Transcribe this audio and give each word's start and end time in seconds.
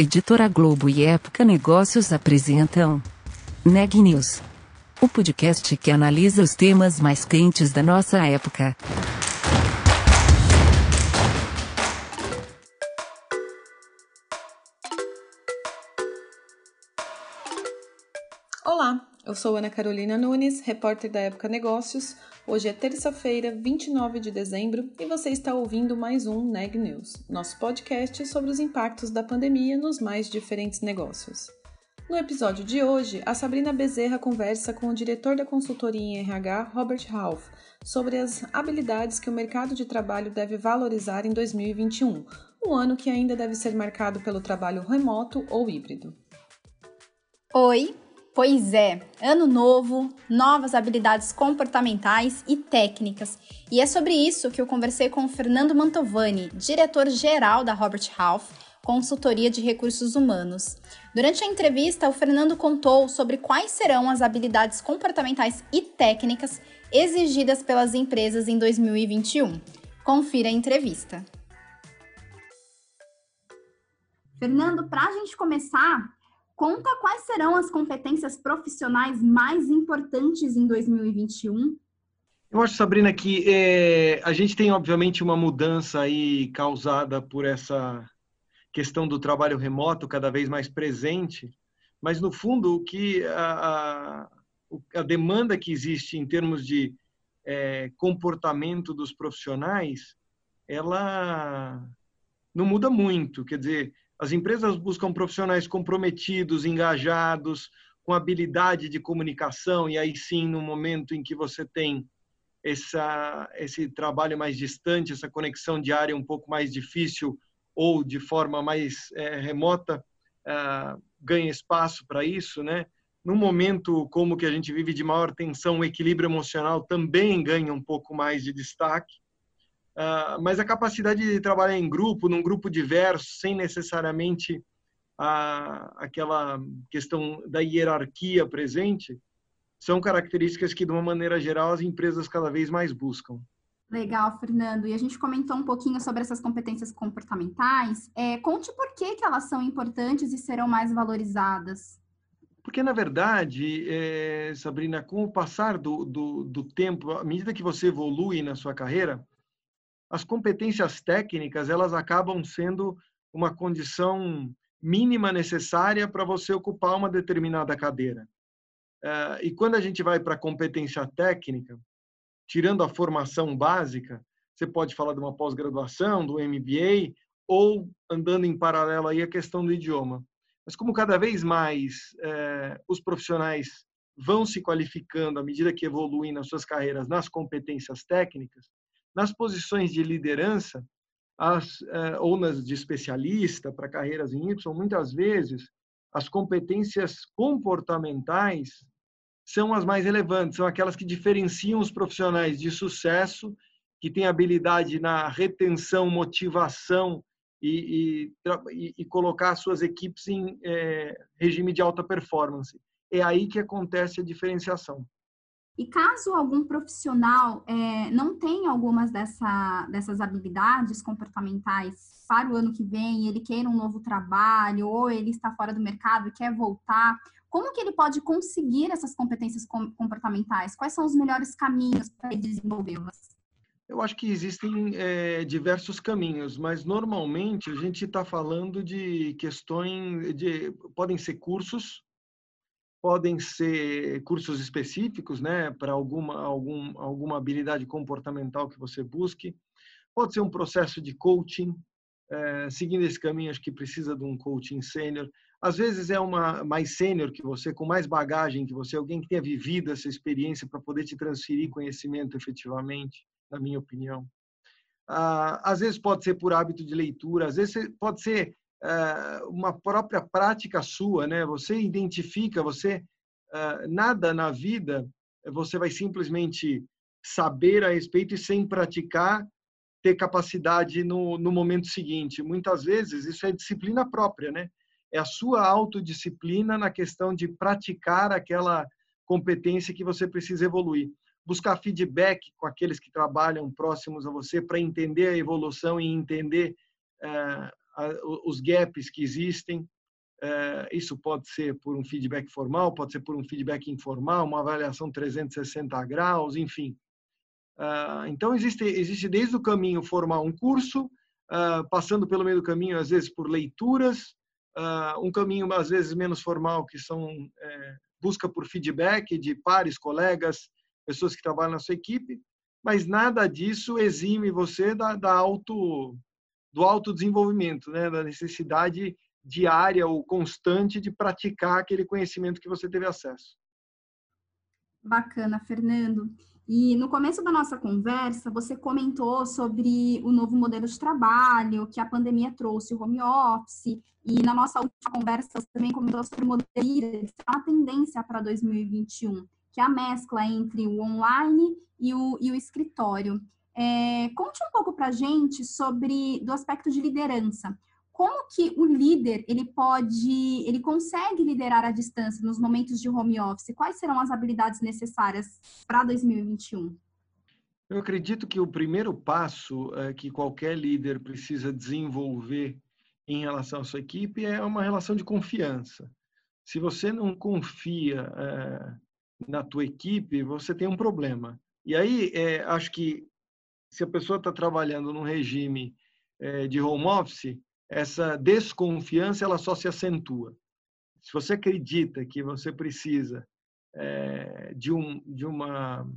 Editora 0.00 0.48
Globo 0.48 0.88
e 0.88 1.04
Época 1.04 1.44
Negócios 1.44 2.10
apresentam 2.10 3.02
Neg 3.62 4.00
News, 4.00 4.40
o 4.98 5.06
podcast 5.06 5.76
que 5.76 5.90
analisa 5.90 6.42
os 6.42 6.54
temas 6.54 6.98
mais 6.98 7.26
quentes 7.26 7.70
da 7.70 7.82
nossa 7.82 8.16
época. 8.26 8.74
Eu 19.30 19.34
sou 19.36 19.56
Ana 19.56 19.70
Carolina 19.70 20.18
Nunes, 20.18 20.60
repórter 20.60 21.08
da 21.08 21.20
Época 21.20 21.48
Negócios. 21.48 22.16
Hoje 22.44 22.66
é 22.66 22.72
terça-feira, 22.72 23.52
29 23.52 24.18
de 24.18 24.28
dezembro, 24.28 24.90
e 24.98 25.06
você 25.06 25.30
está 25.30 25.54
ouvindo 25.54 25.96
mais 25.96 26.26
um 26.26 26.50
Neg 26.50 26.76
News, 26.76 27.14
nosso 27.28 27.56
podcast 27.60 28.26
sobre 28.26 28.50
os 28.50 28.58
impactos 28.58 29.08
da 29.08 29.22
pandemia 29.22 29.78
nos 29.78 30.00
mais 30.00 30.28
diferentes 30.28 30.80
negócios. 30.80 31.48
No 32.08 32.16
episódio 32.16 32.64
de 32.64 32.82
hoje, 32.82 33.22
a 33.24 33.32
Sabrina 33.32 33.72
Bezerra 33.72 34.18
conversa 34.18 34.72
com 34.72 34.88
o 34.88 34.94
diretor 34.94 35.36
da 35.36 35.46
consultoria 35.46 36.00
em 36.00 36.18
RH, 36.18 36.72
Robert 36.74 37.06
Half, 37.14 37.50
sobre 37.84 38.18
as 38.18 38.44
habilidades 38.52 39.20
que 39.20 39.30
o 39.30 39.32
mercado 39.32 39.76
de 39.76 39.84
trabalho 39.84 40.32
deve 40.32 40.56
valorizar 40.56 41.24
em 41.24 41.30
2021, 41.30 42.24
um 42.66 42.74
ano 42.74 42.96
que 42.96 43.08
ainda 43.08 43.36
deve 43.36 43.54
ser 43.54 43.76
marcado 43.76 44.18
pelo 44.22 44.40
trabalho 44.40 44.82
remoto 44.82 45.46
ou 45.48 45.70
híbrido. 45.70 46.12
Oi, 47.54 47.94
Pois 48.32 48.72
é, 48.72 49.02
ano 49.20 49.46
novo, 49.46 50.08
novas 50.28 50.72
habilidades 50.72 51.32
comportamentais 51.32 52.44
e 52.46 52.56
técnicas. 52.56 53.36
E 53.70 53.80
é 53.80 53.86
sobre 53.86 54.14
isso 54.14 54.52
que 54.52 54.60
eu 54.60 54.66
conversei 54.68 55.08
com 55.08 55.24
o 55.24 55.28
Fernando 55.28 55.74
Mantovani, 55.74 56.48
diretor-geral 56.54 57.64
da 57.64 57.74
Robert 57.74 58.08
Half, 58.16 58.52
consultoria 58.84 59.50
de 59.50 59.60
recursos 59.60 60.14
humanos. 60.14 60.76
Durante 61.12 61.42
a 61.42 61.46
entrevista, 61.46 62.08
o 62.08 62.12
Fernando 62.12 62.56
contou 62.56 63.08
sobre 63.08 63.36
quais 63.36 63.72
serão 63.72 64.08
as 64.08 64.22
habilidades 64.22 64.80
comportamentais 64.80 65.64
e 65.72 65.82
técnicas 65.82 66.60
exigidas 66.92 67.64
pelas 67.64 67.94
empresas 67.94 68.46
em 68.46 68.58
2021. 68.58 69.60
Confira 70.04 70.48
a 70.48 70.52
entrevista. 70.52 71.24
Fernando, 74.38 74.88
para 74.88 75.04
a 75.04 75.12
gente 75.12 75.36
começar, 75.36 76.19
Conta 76.60 76.94
quais 76.96 77.22
serão 77.22 77.56
as 77.56 77.70
competências 77.70 78.36
profissionais 78.36 79.22
mais 79.22 79.70
importantes 79.70 80.58
em 80.58 80.66
2021. 80.66 81.74
Eu 82.50 82.60
acho, 82.60 82.74
Sabrina, 82.74 83.14
que 83.14 83.48
é, 83.48 84.20
a 84.22 84.34
gente 84.34 84.54
tem, 84.54 84.70
obviamente, 84.70 85.22
uma 85.22 85.34
mudança 85.34 86.00
aí 86.00 86.48
causada 86.48 87.22
por 87.22 87.46
essa 87.46 88.06
questão 88.74 89.08
do 89.08 89.18
trabalho 89.18 89.56
remoto 89.56 90.06
cada 90.06 90.30
vez 90.30 90.50
mais 90.50 90.68
presente, 90.68 91.50
mas, 91.98 92.20
no 92.20 92.30
fundo, 92.30 92.74
o 92.74 92.84
que 92.84 93.24
a, 93.24 93.52
a, 93.54 94.30
a 94.96 95.02
demanda 95.02 95.56
que 95.56 95.72
existe 95.72 96.18
em 96.18 96.26
termos 96.26 96.66
de 96.66 96.94
é, 97.42 97.90
comportamento 97.96 98.92
dos 98.92 99.14
profissionais, 99.14 100.14
ela 100.68 101.88
não 102.54 102.66
muda 102.66 102.90
muito. 102.90 103.46
Quer 103.46 103.58
dizer, 103.60 103.94
as 104.20 104.32
empresas 104.32 104.76
buscam 104.76 105.14
profissionais 105.14 105.66
comprometidos, 105.66 106.66
engajados, 106.66 107.70
com 108.02 108.12
habilidade 108.12 108.88
de 108.90 109.00
comunicação, 109.00 109.88
e 109.88 109.96
aí 109.96 110.14
sim, 110.14 110.46
no 110.46 110.60
momento 110.60 111.14
em 111.14 111.22
que 111.22 111.34
você 111.34 111.64
tem 111.64 112.06
essa, 112.62 113.48
esse 113.54 113.88
trabalho 113.88 114.36
mais 114.36 114.58
distante, 114.58 115.12
essa 115.12 115.30
conexão 115.30 115.80
diária 115.80 116.14
um 116.14 116.22
pouco 116.22 116.50
mais 116.50 116.70
difícil 116.70 117.38
ou 117.74 118.04
de 118.04 118.20
forma 118.20 118.62
mais 118.62 119.10
é, 119.14 119.40
remota, 119.40 120.04
é, 120.46 120.52
ganha 121.18 121.50
espaço 121.50 122.04
para 122.06 122.22
isso, 122.22 122.62
né? 122.62 122.84
Num 123.24 123.36
momento 123.36 124.06
como 124.10 124.36
que 124.36 124.44
a 124.44 124.50
gente 124.50 124.70
vive 124.70 124.92
de 124.92 125.02
maior 125.02 125.34
tensão, 125.34 125.78
o 125.78 125.84
equilíbrio 125.84 126.26
emocional 126.26 126.84
também 126.84 127.42
ganha 127.42 127.72
um 127.72 127.82
pouco 127.82 128.14
mais 128.14 128.44
de 128.44 128.52
destaque. 128.52 129.14
Ah, 129.96 130.38
mas 130.40 130.58
a 130.58 130.64
capacidade 130.64 131.20
de 131.20 131.40
trabalhar 131.40 131.76
em 131.76 131.88
grupo, 131.88 132.28
num 132.28 132.42
grupo 132.42 132.70
diverso, 132.70 133.26
sem 133.38 133.54
necessariamente 133.54 134.62
a, 135.18 135.92
aquela 135.96 136.60
questão 136.90 137.42
da 137.46 137.60
hierarquia 137.60 138.46
presente, 138.46 139.18
são 139.78 140.00
características 140.00 140.74
que, 140.74 140.84
de 140.84 140.92
uma 140.92 141.02
maneira 141.02 141.40
geral, 141.40 141.72
as 141.72 141.80
empresas 141.80 142.28
cada 142.28 142.50
vez 142.50 142.70
mais 142.70 142.92
buscam. 142.92 143.40
Legal, 143.90 144.38
Fernando. 144.38 144.86
E 144.86 144.94
a 144.94 144.98
gente 144.98 145.18
comentou 145.18 145.56
um 145.56 145.64
pouquinho 145.64 146.00
sobre 146.00 146.20
essas 146.20 146.40
competências 146.40 146.92
comportamentais. 146.92 148.10
É, 148.14 148.38
conte 148.38 148.72
por 148.76 148.94
que, 148.94 149.16
que 149.16 149.24
elas 149.24 149.44
são 149.44 149.60
importantes 149.60 150.32
e 150.32 150.38
serão 150.38 150.68
mais 150.68 150.92
valorizadas. 150.92 151.98
Porque, 152.62 152.82
na 152.82 152.92
verdade, 152.92 153.86
é, 153.88 154.52
Sabrina, 154.54 155.02
com 155.02 155.24
o 155.24 155.32
passar 155.32 155.76
do, 155.76 156.04
do, 156.04 156.44
do 156.44 156.62
tempo, 156.62 157.10
à 157.10 157.24
medida 157.24 157.52
que 157.52 157.62
você 157.62 157.88
evolui 157.88 158.42
na 158.42 158.54
sua 158.54 158.72
carreira, 158.72 159.26
as 160.10 160.24
competências 160.24 161.00
técnicas 161.00 161.70
elas 161.70 161.94
acabam 161.94 162.42
sendo 162.42 162.98
uma 163.32 163.54
condição 163.54 164.52
mínima 164.82 165.30
necessária 165.32 166.08
para 166.08 166.24
você 166.24 166.52
ocupar 166.52 166.96
uma 166.96 167.08
determinada 167.08 167.76
cadeira. 167.76 168.28
Eh, 169.04 169.38
e 169.44 169.50
quando 169.52 169.76
a 169.76 169.80
gente 169.80 170.02
vai 170.02 170.18
para 170.18 170.34
a 170.34 170.38
competência 170.38 171.06
técnica, 171.14 171.78
tirando 172.48 172.82
a 172.82 172.88
formação 172.88 173.56
básica, 173.56 174.24
você 174.52 174.66
pode 174.66 174.94
falar 174.96 175.12
de 175.14 175.20
uma 175.20 175.34
pós-graduação, 175.34 176.26
do 176.26 176.40
MBA, 176.40 177.14
ou 177.46 177.88
andando 178.10 178.44
em 178.44 178.58
paralelo 178.58 179.08
aí 179.08 179.22
a 179.22 179.28
questão 179.28 179.64
do 179.64 179.72
idioma. 179.72 180.24
Mas 180.66 180.74
como 180.74 180.92
cada 180.92 181.18
vez 181.18 181.44
mais 181.44 182.16
eh, 182.20 182.80
os 182.88 183.00
profissionais 183.00 183.84
vão 184.16 184.44
se 184.44 184.60
qualificando 184.60 185.38
à 185.38 185.42
medida 185.42 185.72
que 185.72 185.86
evoluem 185.86 186.32
nas 186.32 186.48
suas 186.48 186.64
carreiras 186.64 187.08
nas 187.08 187.28
competências 187.28 188.02
técnicas, 188.04 188.66
nas 189.14 189.32
posições 189.32 189.92
de 189.92 190.02
liderança, 190.02 190.84
as, 191.38 191.80
eh, 191.82 192.18
ou 192.18 192.36
nas 192.36 192.64
de 192.64 192.74
especialista 192.74 193.72
para 193.72 193.88
carreiras 193.88 194.32
em 194.32 194.50
Y, 194.50 194.74
muitas 194.74 195.12
vezes 195.12 195.70
as 196.12 196.28
competências 196.28 197.24
comportamentais 197.34 198.84
são 199.44 199.72
as 199.72 199.84
mais 199.84 200.04
relevantes, 200.04 200.56
são 200.56 200.66
aquelas 200.66 200.94
que 200.94 201.04
diferenciam 201.04 201.80
os 201.80 201.90
profissionais 201.90 202.60
de 202.60 202.70
sucesso, 202.70 203.56
que 204.00 204.10
têm 204.10 204.26
habilidade 204.26 205.00
na 205.00 205.28
retenção, 205.28 206.08
motivação 206.08 207.22
e, 207.62 208.32
e, 208.70 208.94
e 208.96 209.04
colocar 209.04 209.54
suas 209.56 209.82
equipes 209.82 210.28
em 210.28 210.58
é, 210.64 211.14
regime 211.36 211.72
de 211.72 211.82
alta 211.82 212.02
performance. 212.02 212.80
É 213.10 213.22
aí 213.22 213.46
que 213.48 213.58
acontece 213.58 214.20
a 214.20 214.24
diferenciação. 214.24 215.04
E 215.80 215.86
caso 215.86 216.34
algum 216.34 216.62
profissional 216.62 217.64
é, 217.66 218.10
não 218.10 218.38
tenha 218.38 218.70
algumas 218.70 219.10
dessa, 219.10 219.88
dessas 219.90 220.20
habilidades 220.20 221.00
comportamentais 221.00 222.22
para 222.28 222.50
o 222.50 222.54
ano 222.54 222.70
que 222.70 222.84
vem, 222.84 223.26
ele 223.26 223.40
queira 223.40 223.66
um 223.66 223.74
novo 223.74 223.98
trabalho, 223.98 224.86
ou 224.86 225.10
ele 225.10 225.30
está 225.30 225.50
fora 225.54 225.72
do 225.72 225.80
mercado 225.80 226.28
e 226.28 226.32
quer 226.32 226.54
voltar, 226.54 227.16
como 227.48 227.72
que 227.72 227.80
ele 227.80 227.92
pode 227.92 228.20
conseguir 228.20 228.92
essas 228.92 229.14
competências 229.14 229.64
comportamentais? 229.64 230.76
Quais 230.76 230.92
são 230.92 231.06
os 231.06 231.14
melhores 231.14 231.56
caminhos 231.56 232.10
para 232.10 232.28
desenvolvê-las? 232.36 233.30
Eu 233.88 234.02
acho 234.02 234.14
que 234.16 234.30
existem 234.30 234.90
é, 234.96 235.46
diversos 235.46 235.98
caminhos, 235.98 236.58
mas 236.58 236.84
normalmente 236.84 237.70
a 237.70 237.74
gente 237.74 238.04
está 238.04 238.22
falando 238.22 238.84
de 238.84 239.32
questões 239.38 240.34
de 240.34 240.72
podem 240.94 241.16
ser 241.16 241.36
cursos 241.36 242.04
podem 243.02 243.38
ser 243.38 244.22
cursos 244.22 244.60
específicos, 244.60 245.40
né, 245.40 245.70
para 245.70 245.92
alguma 245.92 246.40
algum, 246.40 246.98
alguma 246.98 247.36
habilidade 247.36 247.86
comportamental 247.86 248.68
que 248.68 248.78
você 248.78 249.02
busque. 249.02 249.54
Pode 250.14 250.34
ser 250.34 250.40
um 250.40 250.50
processo 250.50 251.00
de 251.00 251.14
coaching, 251.14 251.74
é, 252.30 252.70
seguindo 252.70 253.04
esse 253.04 253.18
caminho, 253.18 253.50
acho 253.50 253.60
que 253.60 253.72
precisa 253.72 254.14
de 254.14 254.24
um 254.24 254.36
coaching 254.36 254.82
sênior. 254.82 255.28
Às 255.62 255.76
vezes 255.76 256.10
é 256.10 256.18
uma 256.18 256.64
mais 256.64 256.96
sênior 256.96 257.32
que 257.32 257.42
você, 257.42 257.72
com 257.72 257.84
mais 257.84 258.06
bagagem 258.06 258.66
que 258.66 258.72
você, 258.72 258.96
alguém 258.96 259.20
que 259.20 259.28
tenha 259.28 259.42
vivido 259.42 259.90
essa 259.90 260.08
experiência 260.08 260.66
para 260.66 260.80
poder 260.80 261.04
te 261.04 261.16
transferir 261.16 261.70
conhecimento 261.70 262.36
efetivamente, 262.36 263.26
na 263.50 263.58
minha 263.58 263.78
opinião. 263.78 264.26
Ah, 265.08 265.60
às 265.64 265.80
vezes 265.80 265.98
pode 265.98 266.24
ser 266.24 266.34
por 266.34 266.52
hábito 266.52 266.84
de 266.84 266.94
leitura, 266.94 267.46
às 267.46 267.56
vezes 267.56 267.90
pode 267.98 268.22
ser 268.22 268.56
uma 269.48 269.72
própria 269.72 270.20
prática 270.20 270.82
sua, 270.82 271.26
né? 271.26 271.44
Você 271.44 271.78
identifica, 271.78 272.62
você 272.62 273.02
eh, 273.52 273.86
nada 273.88 274.32
na 274.32 274.50
vida 274.50 275.06
você 275.46 275.78
vai 275.78 275.90
simplesmente 275.90 276.84
saber 277.24 277.84
a 277.84 277.88
respeito 277.88 278.34
e 278.34 278.38
sem 278.38 278.66
praticar 278.66 279.46
ter 280.02 280.14
capacidade 280.14 281.04
no, 281.04 281.36
no 281.36 281.52
momento 281.52 281.86
seguinte. 281.86 282.42
Muitas 282.42 282.84
vezes 282.84 283.26
isso 283.26 283.44
é 283.46 283.52
disciplina 283.52 284.08
própria, 284.10 284.50
né? 284.50 284.70
É 285.12 285.18
a 285.18 285.24
sua 285.24 285.66
autodisciplina 285.66 286.78
na 286.78 286.90
questão 286.90 287.34
de 287.34 287.48
praticar 287.48 288.32
aquela 288.32 288.86
competência 289.26 289.92
que 289.92 290.04
você 290.04 290.26
precisa 290.26 290.64
evoluir. 290.64 291.10
Buscar 291.44 291.76
feedback 291.76 292.50
com 292.56 292.66
aqueles 292.66 292.98
que 292.98 293.10
trabalham 293.10 293.70
próximos 293.70 294.26
a 294.26 294.30
você 294.30 294.62
para 294.62 294.78
entender 294.78 295.28
a 295.28 295.36
evolução 295.36 296.00
e 296.00 296.06
entender 296.06 296.74
uh, 297.22 297.79
os 298.44 298.60
gaps 298.60 299.10
que 299.10 299.22
existem. 299.22 299.88
Isso 300.92 301.16
pode 301.18 301.48
ser 301.48 301.78
por 301.80 301.96
um 301.96 302.04
feedback 302.04 302.48
formal, 302.50 302.94
pode 302.94 303.12
ser 303.12 303.20
por 303.20 303.36
um 303.36 303.44
feedback 303.44 303.90
informal, 303.90 304.46
uma 304.46 304.60
avaliação 304.60 305.10
360 305.10 306.04
graus, 306.06 306.56
enfim. 306.56 306.96
Então, 308.28 308.54
existe, 308.54 308.84
existe 308.84 309.28
desde 309.28 309.56
o 309.56 309.62
caminho 309.62 310.02
formal 310.02 310.44
um 310.44 310.52
curso, 310.52 311.10
passando 311.90 312.26
pelo 312.26 312.44
meio 312.44 312.56
do 312.56 312.62
caminho, 312.62 312.98
às 312.98 313.10
vezes, 313.10 313.32
por 313.32 313.50
leituras, 313.50 314.34
um 315.22 315.30
caminho, 315.30 315.70
às 315.72 315.90
vezes, 315.90 316.14
menos 316.14 316.40
formal, 316.40 316.86
que 316.86 316.98
são 316.98 317.28
é, 317.58 317.96
busca 318.20 318.48
por 318.48 318.66
feedback 318.66 319.38
de 319.38 319.54
pares, 319.54 319.98
colegas, 319.98 320.70
pessoas 321.06 321.34
que 321.34 321.42
trabalham 321.42 321.72
na 321.72 321.78
sua 321.78 321.94
equipe, 321.94 322.40
mas 322.82 323.06
nada 323.06 323.46
disso 323.46 323.98
exime 323.98 324.50
você 324.50 324.94
da, 324.94 325.16
da 325.16 325.32
auto, 325.32 326.16
do 326.72 326.84
autodesenvolvimento, 326.84 327.90
né? 327.90 328.10
da 328.10 328.22
necessidade 328.22 329.16
diária 329.44 330.06
ou 330.06 330.22
constante 330.24 331.00
de 331.00 331.10
praticar 331.10 331.78
aquele 331.78 332.04
conhecimento 332.04 332.60
que 332.60 332.68
você 332.68 332.88
teve 332.88 333.06
acesso. 333.06 333.56
Bacana, 335.02 335.58
Fernando. 335.60 336.30
E 336.68 336.94
no 336.94 337.08
começo 337.08 337.42
da 337.42 337.50
nossa 337.50 337.76
conversa, 337.76 338.50
você 338.50 338.76
comentou 338.76 339.44
sobre 339.44 340.20
o 340.22 340.30
novo 340.30 340.54
modelo 340.54 340.86
de 340.86 340.98
trabalho 340.98 341.88
que 341.88 341.98
a 341.98 342.06
pandemia 342.06 342.52
trouxe, 342.52 342.94
o 342.94 343.02
home 343.02 343.20
office. 343.20 343.98
E 344.24 344.42
na 344.42 344.54
nossa 344.54 344.78
última 344.78 345.10
conversa, 345.10 345.48
você 345.54 345.66
também 345.72 345.90
comentou 345.90 346.22
sobre 346.22 346.44
o 346.44 346.48
modelo 346.48 347.26
uma 347.48 347.64
tendência 347.64 348.22
para 348.22 348.40
2021 348.40 349.48
que 349.72 349.80
é 349.80 349.84
a 349.84 349.88
mescla 349.88 350.44
entre 350.44 350.86
o 350.86 351.00
online 351.00 351.76
e 351.98 352.14
o, 352.14 352.38
e 352.40 352.50
o 352.50 352.54
escritório. 352.54 353.40
É, 353.76 354.28
conte 354.30 354.58
um 354.64 354.70
pouco 354.72 354.92
para 354.92 355.06
a 355.06 355.12
gente 355.12 355.64
sobre 355.64 356.40
do 356.44 356.52
aspecto 356.52 356.90
de 356.90 357.00
liderança. 357.00 357.76
Como 358.12 358.46
que 358.54 358.74
o 358.76 358.84
líder 358.84 359.44
ele 359.48 359.64
pode, 359.64 360.64
ele 360.66 360.80
consegue 360.80 361.42
liderar 361.42 361.84
à 361.84 361.90
distância 361.90 362.46
nos 362.46 362.58
momentos 362.58 363.00
de 363.00 363.08
home 363.08 363.40
office? 363.40 363.74
Quais 363.74 363.98
serão 363.98 364.20
as 364.20 364.30
habilidades 364.30 364.80
necessárias 364.80 365.60
para 365.86 366.04
2021? 366.04 366.94
Eu 367.88 367.98
acredito 367.98 368.46
que 368.46 368.60
o 368.60 368.66
primeiro 368.66 369.14
passo 369.14 369.92
é, 369.94 370.12
que 370.12 370.30
qualquer 370.30 370.76
líder 370.76 371.18
precisa 371.18 371.72
desenvolver 371.72 372.76
em 373.26 373.40
relação 373.40 373.80
à 373.80 373.84
sua 373.84 374.00
equipe 374.00 374.44
é 374.44 374.62
uma 374.62 374.82
relação 374.82 375.16
de 375.16 375.24
confiança. 375.24 376.10
Se 376.64 376.78
você 376.78 377.12
não 377.12 377.34
confia 377.34 378.32
é, 378.36 378.94
na 379.48 379.62
tua 379.62 379.84
equipe, 379.84 380.42
você 380.42 380.74
tem 380.74 380.86
um 380.86 380.96
problema. 380.96 381.58
E 381.84 381.96
aí, 381.96 382.30
é, 382.34 382.62
acho 382.64 382.92
que 382.92 383.26
se 383.90 384.04
a 384.04 384.06
pessoa 384.06 384.38
está 384.38 384.52
trabalhando 384.52 385.12
num 385.12 385.22
regime 385.22 385.94
é, 386.38 386.66
de 386.66 386.80
home 386.80 387.04
office, 387.04 387.58
essa 387.88 388.36
desconfiança 388.36 389.44
ela 389.44 389.58
só 389.58 389.74
se 389.74 389.88
acentua. 389.88 390.56
Se 391.20 391.32
você 391.32 391.54
acredita 391.54 392.24
que 392.24 392.42
você 392.42 392.72
precisa 392.72 393.46
é, 393.94 394.72
de, 394.74 394.92
um, 394.92 395.20
de 395.26 395.44
uma 395.44 396.08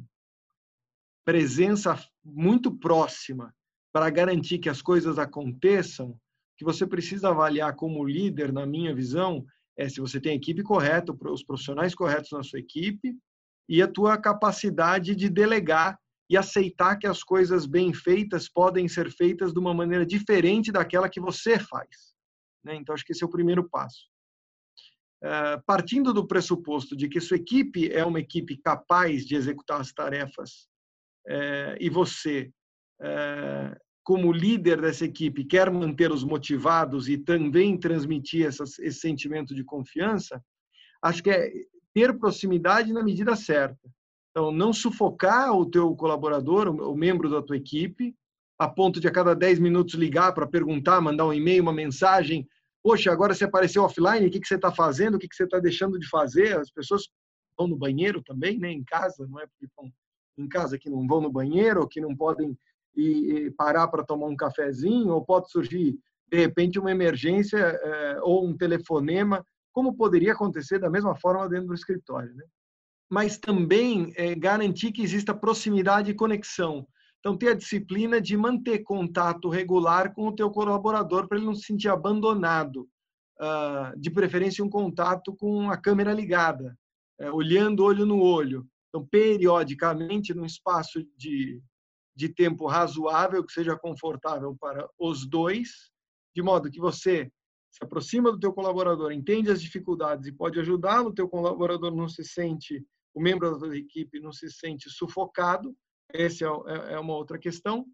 presença 1.26 2.00
muito 2.24 2.72
próxima 2.72 3.54
para 3.92 4.10
garantir 4.10 4.60
que 4.60 4.70
as 4.70 4.82
coisas 4.82 5.18
aconteçam, 5.18 6.18
que 6.58 6.64
você 6.64 6.86
precisa 6.86 7.30
avaliar 7.30 7.76
como 7.76 8.06
líder, 8.06 8.54
na 8.54 8.66
minha 8.66 8.94
visão, 8.94 9.46
é 9.76 9.90
se 9.90 10.00
você 10.00 10.22
tem 10.22 10.34
a 10.34 10.36
equipe 10.36 10.62
correta, 10.62 11.12
os 11.12 11.44
profissionais 11.44 11.96
corretos 11.96 12.32
na 12.32 12.44
sua 12.44 12.60
equipe 12.60 13.18
e 13.68 13.82
a 13.82 13.88
tua 13.88 14.18
capacidade 14.18 15.16
de 15.16 15.30
delegar 15.30 15.98
e 16.30 16.38
aceitar 16.38 16.98
que 16.98 17.08
as 17.08 17.24
coisas 17.24 17.66
bem 17.66 17.94
feitas 17.94 18.50
podem 18.50 18.88
ser 18.88 19.12
feitas 19.12 19.54
de 19.54 19.60
uma 19.60 19.74
maneira 19.74 20.06
diferente 20.06 20.72
daquela 20.72 21.10
que 21.10 21.20
você 21.20 21.60
faz. 21.60 22.14
Né? 22.64 22.76
Então, 22.76 22.96
acho 22.96 23.06
que 23.06 23.12
esse 23.12 23.24
é 23.24 23.28
o 23.28 23.32
primeiro 23.32 23.68
passo. 23.70 24.08
Uh, 25.24 25.62
partindo 25.66 26.14
do 26.14 26.28
pressuposto 26.28 26.98
de 26.98 27.08
que 27.08 27.22
sua 27.22 27.38
equipe 27.38 27.90
é 27.92 28.04
uma 28.04 28.20
equipe 28.20 28.58
capaz 28.58 29.26
de 29.26 29.36
executar 29.36 29.80
as 29.80 29.94
tarefas 29.94 30.68
uh, 31.28 31.78
e 31.80 31.90
você, 31.90 32.52
uh, 33.02 33.80
como 34.04 34.34
líder 34.34 34.82
dessa 34.82 35.06
equipe, 35.06 35.46
quer 35.46 35.72
mantê-los 35.72 36.26
motivados 36.26 37.08
e 37.08 37.18
também 37.18 37.80
transmitir 37.80 38.48
esse 38.48 38.92
sentimento 38.92 39.56
de 39.56 39.64
confiança, 39.64 40.44
acho 41.02 41.24
que 41.24 41.30
é 41.30 41.50
ter 41.94 42.18
proximidade 42.18 42.92
na 42.92 43.02
medida 43.02 43.34
certa. 43.36 43.90
Então, 44.34 44.52
não 44.52 44.74
sufocar 44.74 45.56
o 45.56 45.64
teu 45.64 45.96
colaborador, 45.96 46.68
o 46.68 46.96
membro 46.96 47.30
da 47.30 47.40
tua 47.40 47.56
equipe, 47.56 48.16
a 48.58 48.68
ponto 48.68 49.00
de 49.00 49.08
a 49.08 49.12
cada 49.12 49.36
10 49.36 49.60
minutos 49.60 49.94
ligar 49.94 50.34
para 50.34 50.48
perguntar, 50.48 51.00
mandar 51.00 51.28
um 51.28 51.34
e-mail, 51.34 51.62
uma 51.62 51.72
mensagem. 51.72 52.48
Poxa, 52.82 53.12
agora 53.12 53.36
você 53.36 53.44
apareceu 53.44 53.84
offline, 53.84 54.26
o 54.26 54.32
que, 54.32 54.40
que 54.40 54.48
você 54.48 54.56
está 54.56 54.72
fazendo, 54.72 55.16
o 55.16 55.20
que, 55.20 55.28
que 55.28 55.36
você 55.36 55.44
está 55.44 55.60
deixando 55.60 56.00
de 56.00 56.10
fazer? 56.10 56.58
As 56.58 56.72
pessoas 56.72 57.08
vão 57.56 57.68
no 57.68 57.78
banheiro 57.78 58.24
também, 58.24 58.58
né? 58.58 58.72
em 58.72 58.84
casa, 58.84 59.28
não 59.30 59.40
é 59.40 59.46
porque 59.46 59.66
estão 59.66 59.92
em 60.36 60.50
casa 60.50 60.80
que 60.80 60.90
não 60.90 61.06
vão 61.06 61.22
no 61.22 61.32
banheiro, 61.32 61.88
que 61.88 62.02
não 62.02 62.16
podem 62.16 62.58
ir, 62.96 63.54
parar 63.56 63.88
para 63.88 64.04
tomar 64.04 64.26
um 64.26 64.36
cafezinho, 64.36 65.10
ou 65.10 65.24
pode 65.24 65.52
surgir, 65.52 65.96
de 66.28 66.38
repente, 66.38 66.80
uma 66.80 66.90
emergência 66.90 67.60
é, 67.60 68.20
ou 68.22 68.44
um 68.48 68.58
telefonema 68.58 69.46
como 69.72 69.96
poderia 69.96 70.34
acontecer 70.34 70.80
da 70.80 70.90
mesma 70.90 71.16
forma 71.16 71.48
dentro 71.48 71.68
do 71.68 71.74
escritório. 71.74 72.34
Né? 72.34 72.44
Mas 73.14 73.38
também 73.38 74.12
é, 74.16 74.34
garantir 74.34 74.92
que 74.92 75.04
exista 75.04 75.36
proximidade 75.36 76.10
e 76.10 76.16
conexão. 76.16 76.88
Então, 77.20 77.38
ter 77.38 77.50
a 77.50 77.54
disciplina 77.54 78.20
de 78.20 78.36
manter 78.36 78.80
contato 78.80 79.50
regular 79.50 80.16
com 80.16 80.30
o 80.30 80.36
teu 80.36 80.50
colaborador 80.50 81.28
para 81.28 81.38
ele 81.38 81.46
não 81.46 81.54
se 81.54 81.62
sentir 81.62 81.90
abandonado. 81.90 82.90
Uh, 83.40 84.00
de 84.00 84.10
preferência, 84.10 84.66
um 84.66 84.70
contato 84.70 85.36
com 85.36 85.70
a 85.70 85.78
câmera 85.78 86.12
ligada, 86.12 86.76
é, 87.20 87.30
olhando 87.30 87.84
olho 87.84 88.04
no 88.04 88.20
olho. 88.20 88.66
Então, 88.90 89.06
periodicamente, 89.06 90.34
num 90.34 90.46
espaço 90.46 91.06
de, 91.16 91.62
de 92.16 92.30
tempo 92.30 92.66
razoável, 92.66 93.46
que 93.46 93.54
seja 93.54 93.78
confortável 93.78 94.58
para 94.60 94.90
os 94.98 95.30
dois, 95.30 95.92
de 96.36 96.42
modo 96.42 96.72
que 96.72 96.80
você 96.80 97.32
se 97.72 97.84
aproxima 97.84 98.32
do 98.32 98.40
teu 98.40 98.52
colaborador, 98.52 99.12
entende 99.12 99.52
as 99.52 99.62
dificuldades 99.62 100.26
e 100.26 100.32
pode 100.32 100.60
ajudá-lo, 100.60 101.10
o 101.10 101.14
teu 101.14 101.30
colaborador 101.30 101.96
não 101.96 102.08
se 102.08 102.24
sente, 102.24 102.84
o 103.14 103.22
membro 103.22 103.58
da 103.58 103.76
equipe 103.76 104.20
não 104.20 104.32
se 104.32 104.52
sente 104.52 104.90
sufocado, 104.90 105.76
essa 106.12 106.46
é, 106.46 106.48
é, 106.48 106.94
é 106.94 107.00
uma 107.00 107.16
outra 107.16 107.38
questão. 107.38 107.86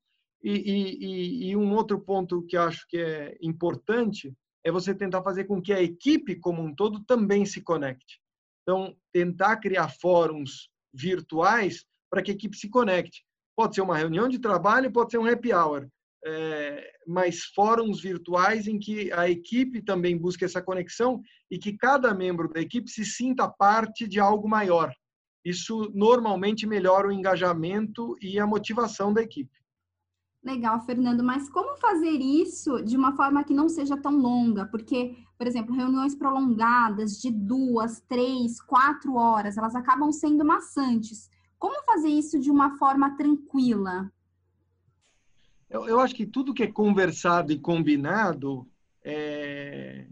E, 0.41 0.51
e, 0.51 1.49
e, 1.49 1.55
um 1.55 1.73
outro 1.73 1.99
ponto 1.99 2.41
que 2.43 2.55
acho 2.55 2.85
que 2.87 2.97
é 2.97 3.37
importante 3.41 4.33
é 4.63 4.71
você 4.71 4.95
tentar 4.95 5.21
fazer 5.21 5.45
com 5.45 5.61
que 5.61 5.73
a 5.73 5.81
equipe 5.81 6.35
como 6.35 6.61
um 6.61 6.73
todo 6.73 7.03
também 7.03 7.45
se 7.45 7.61
conecte. 7.61 8.21
Então, 8.63 8.95
tentar 9.11 9.57
criar 9.57 9.89
fóruns 9.89 10.69
virtuais 10.93 11.85
para 12.09 12.21
que 12.21 12.31
a 12.31 12.33
equipe 12.33 12.55
se 12.55 12.69
conecte. 12.69 13.25
Pode 13.55 13.75
ser 13.75 13.81
uma 13.81 13.97
reunião 13.97 14.29
de 14.29 14.39
trabalho, 14.39 14.91
pode 14.91 15.11
ser 15.11 15.17
um 15.17 15.25
happy 15.25 15.53
hour, 15.53 15.87
é, 16.25 16.91
mas 17.07 17.45
fóruns 17.55 18.01
virtuais 18.01 18.67
em 18.67 18.79
que 18.79 19.11
a 19.11 19.29
equipe 19.29 19.81
também 19.81 20.17
busque 20.17 20.45
essa 20.45 20.61
conexão 20.61 21.21
e 21.51 21.57
que 21.57 21.77
cada 21.77 22.13
membro 22.13 22.47
da 22.49 22.61
equipe 22.61 22.89
se 22.89 23.05
sinta 23.05 23.47
parte 23.49 24.07
de 24.07 24.19
algo 24.19 24.47
maior. 24.47 24.93
Isso 25.49 25.91
normalmente 25.95 26.67
melhora 26.67 27.07
o 27.07 27.11
engajamento 27.11 28.15
e 28.21 28.39
a 28.39 28.45
motivação 28.45 29.11
da 29.11 29.23
equipe. 29.23 29.57
Legal, 30.43 30.79
Fernando, 30.85 31.23
mas 31.23 31.49
como 31.49 31.75
fazer 31.77 32.11
isso 32.21 32.81
de 32.83 32.95
uma 32.95 33.15
forma 33.15 33.43
que 33.43 33.53
não 33.53 33.67
seja 33.67 33.97
tão 33.97 34.15
longa? 34.15 34.67
Porque, 34.67 35.17
por 35.37 35.47
exemplo, 35.47 35.75
reuniões 35.75 36.13
prolongadas 36.13 37.19
de 37.19 37.31
duas, 37.31 37.99
três, 38.01 38.61
quatro 38.61 39.15
horas, 39.15 39.57
elas 39.57 39.75
acabam 39.75 40.11
sendo 40.11 40.45
maçantes. 40.45 41.29
Como 41.57 41.83
fazer 41.83 42.09
isso 42.09 42.39
de 42.39 42.51
uma 42.51 42.77
forma 42.77 43.17
tranquila? 43.17 44.11
Eu, 45.67 45.87
eu 45.87 45.99
acho 45.99 46.13
que 46.15 46.27
tudo 46.27 46.53
que 46.53 46.63
é 46.63 46.71
conversado 46.71 47.51
e 47.51 47.59
combinado 47.59 48.65
é, 49.03 50.07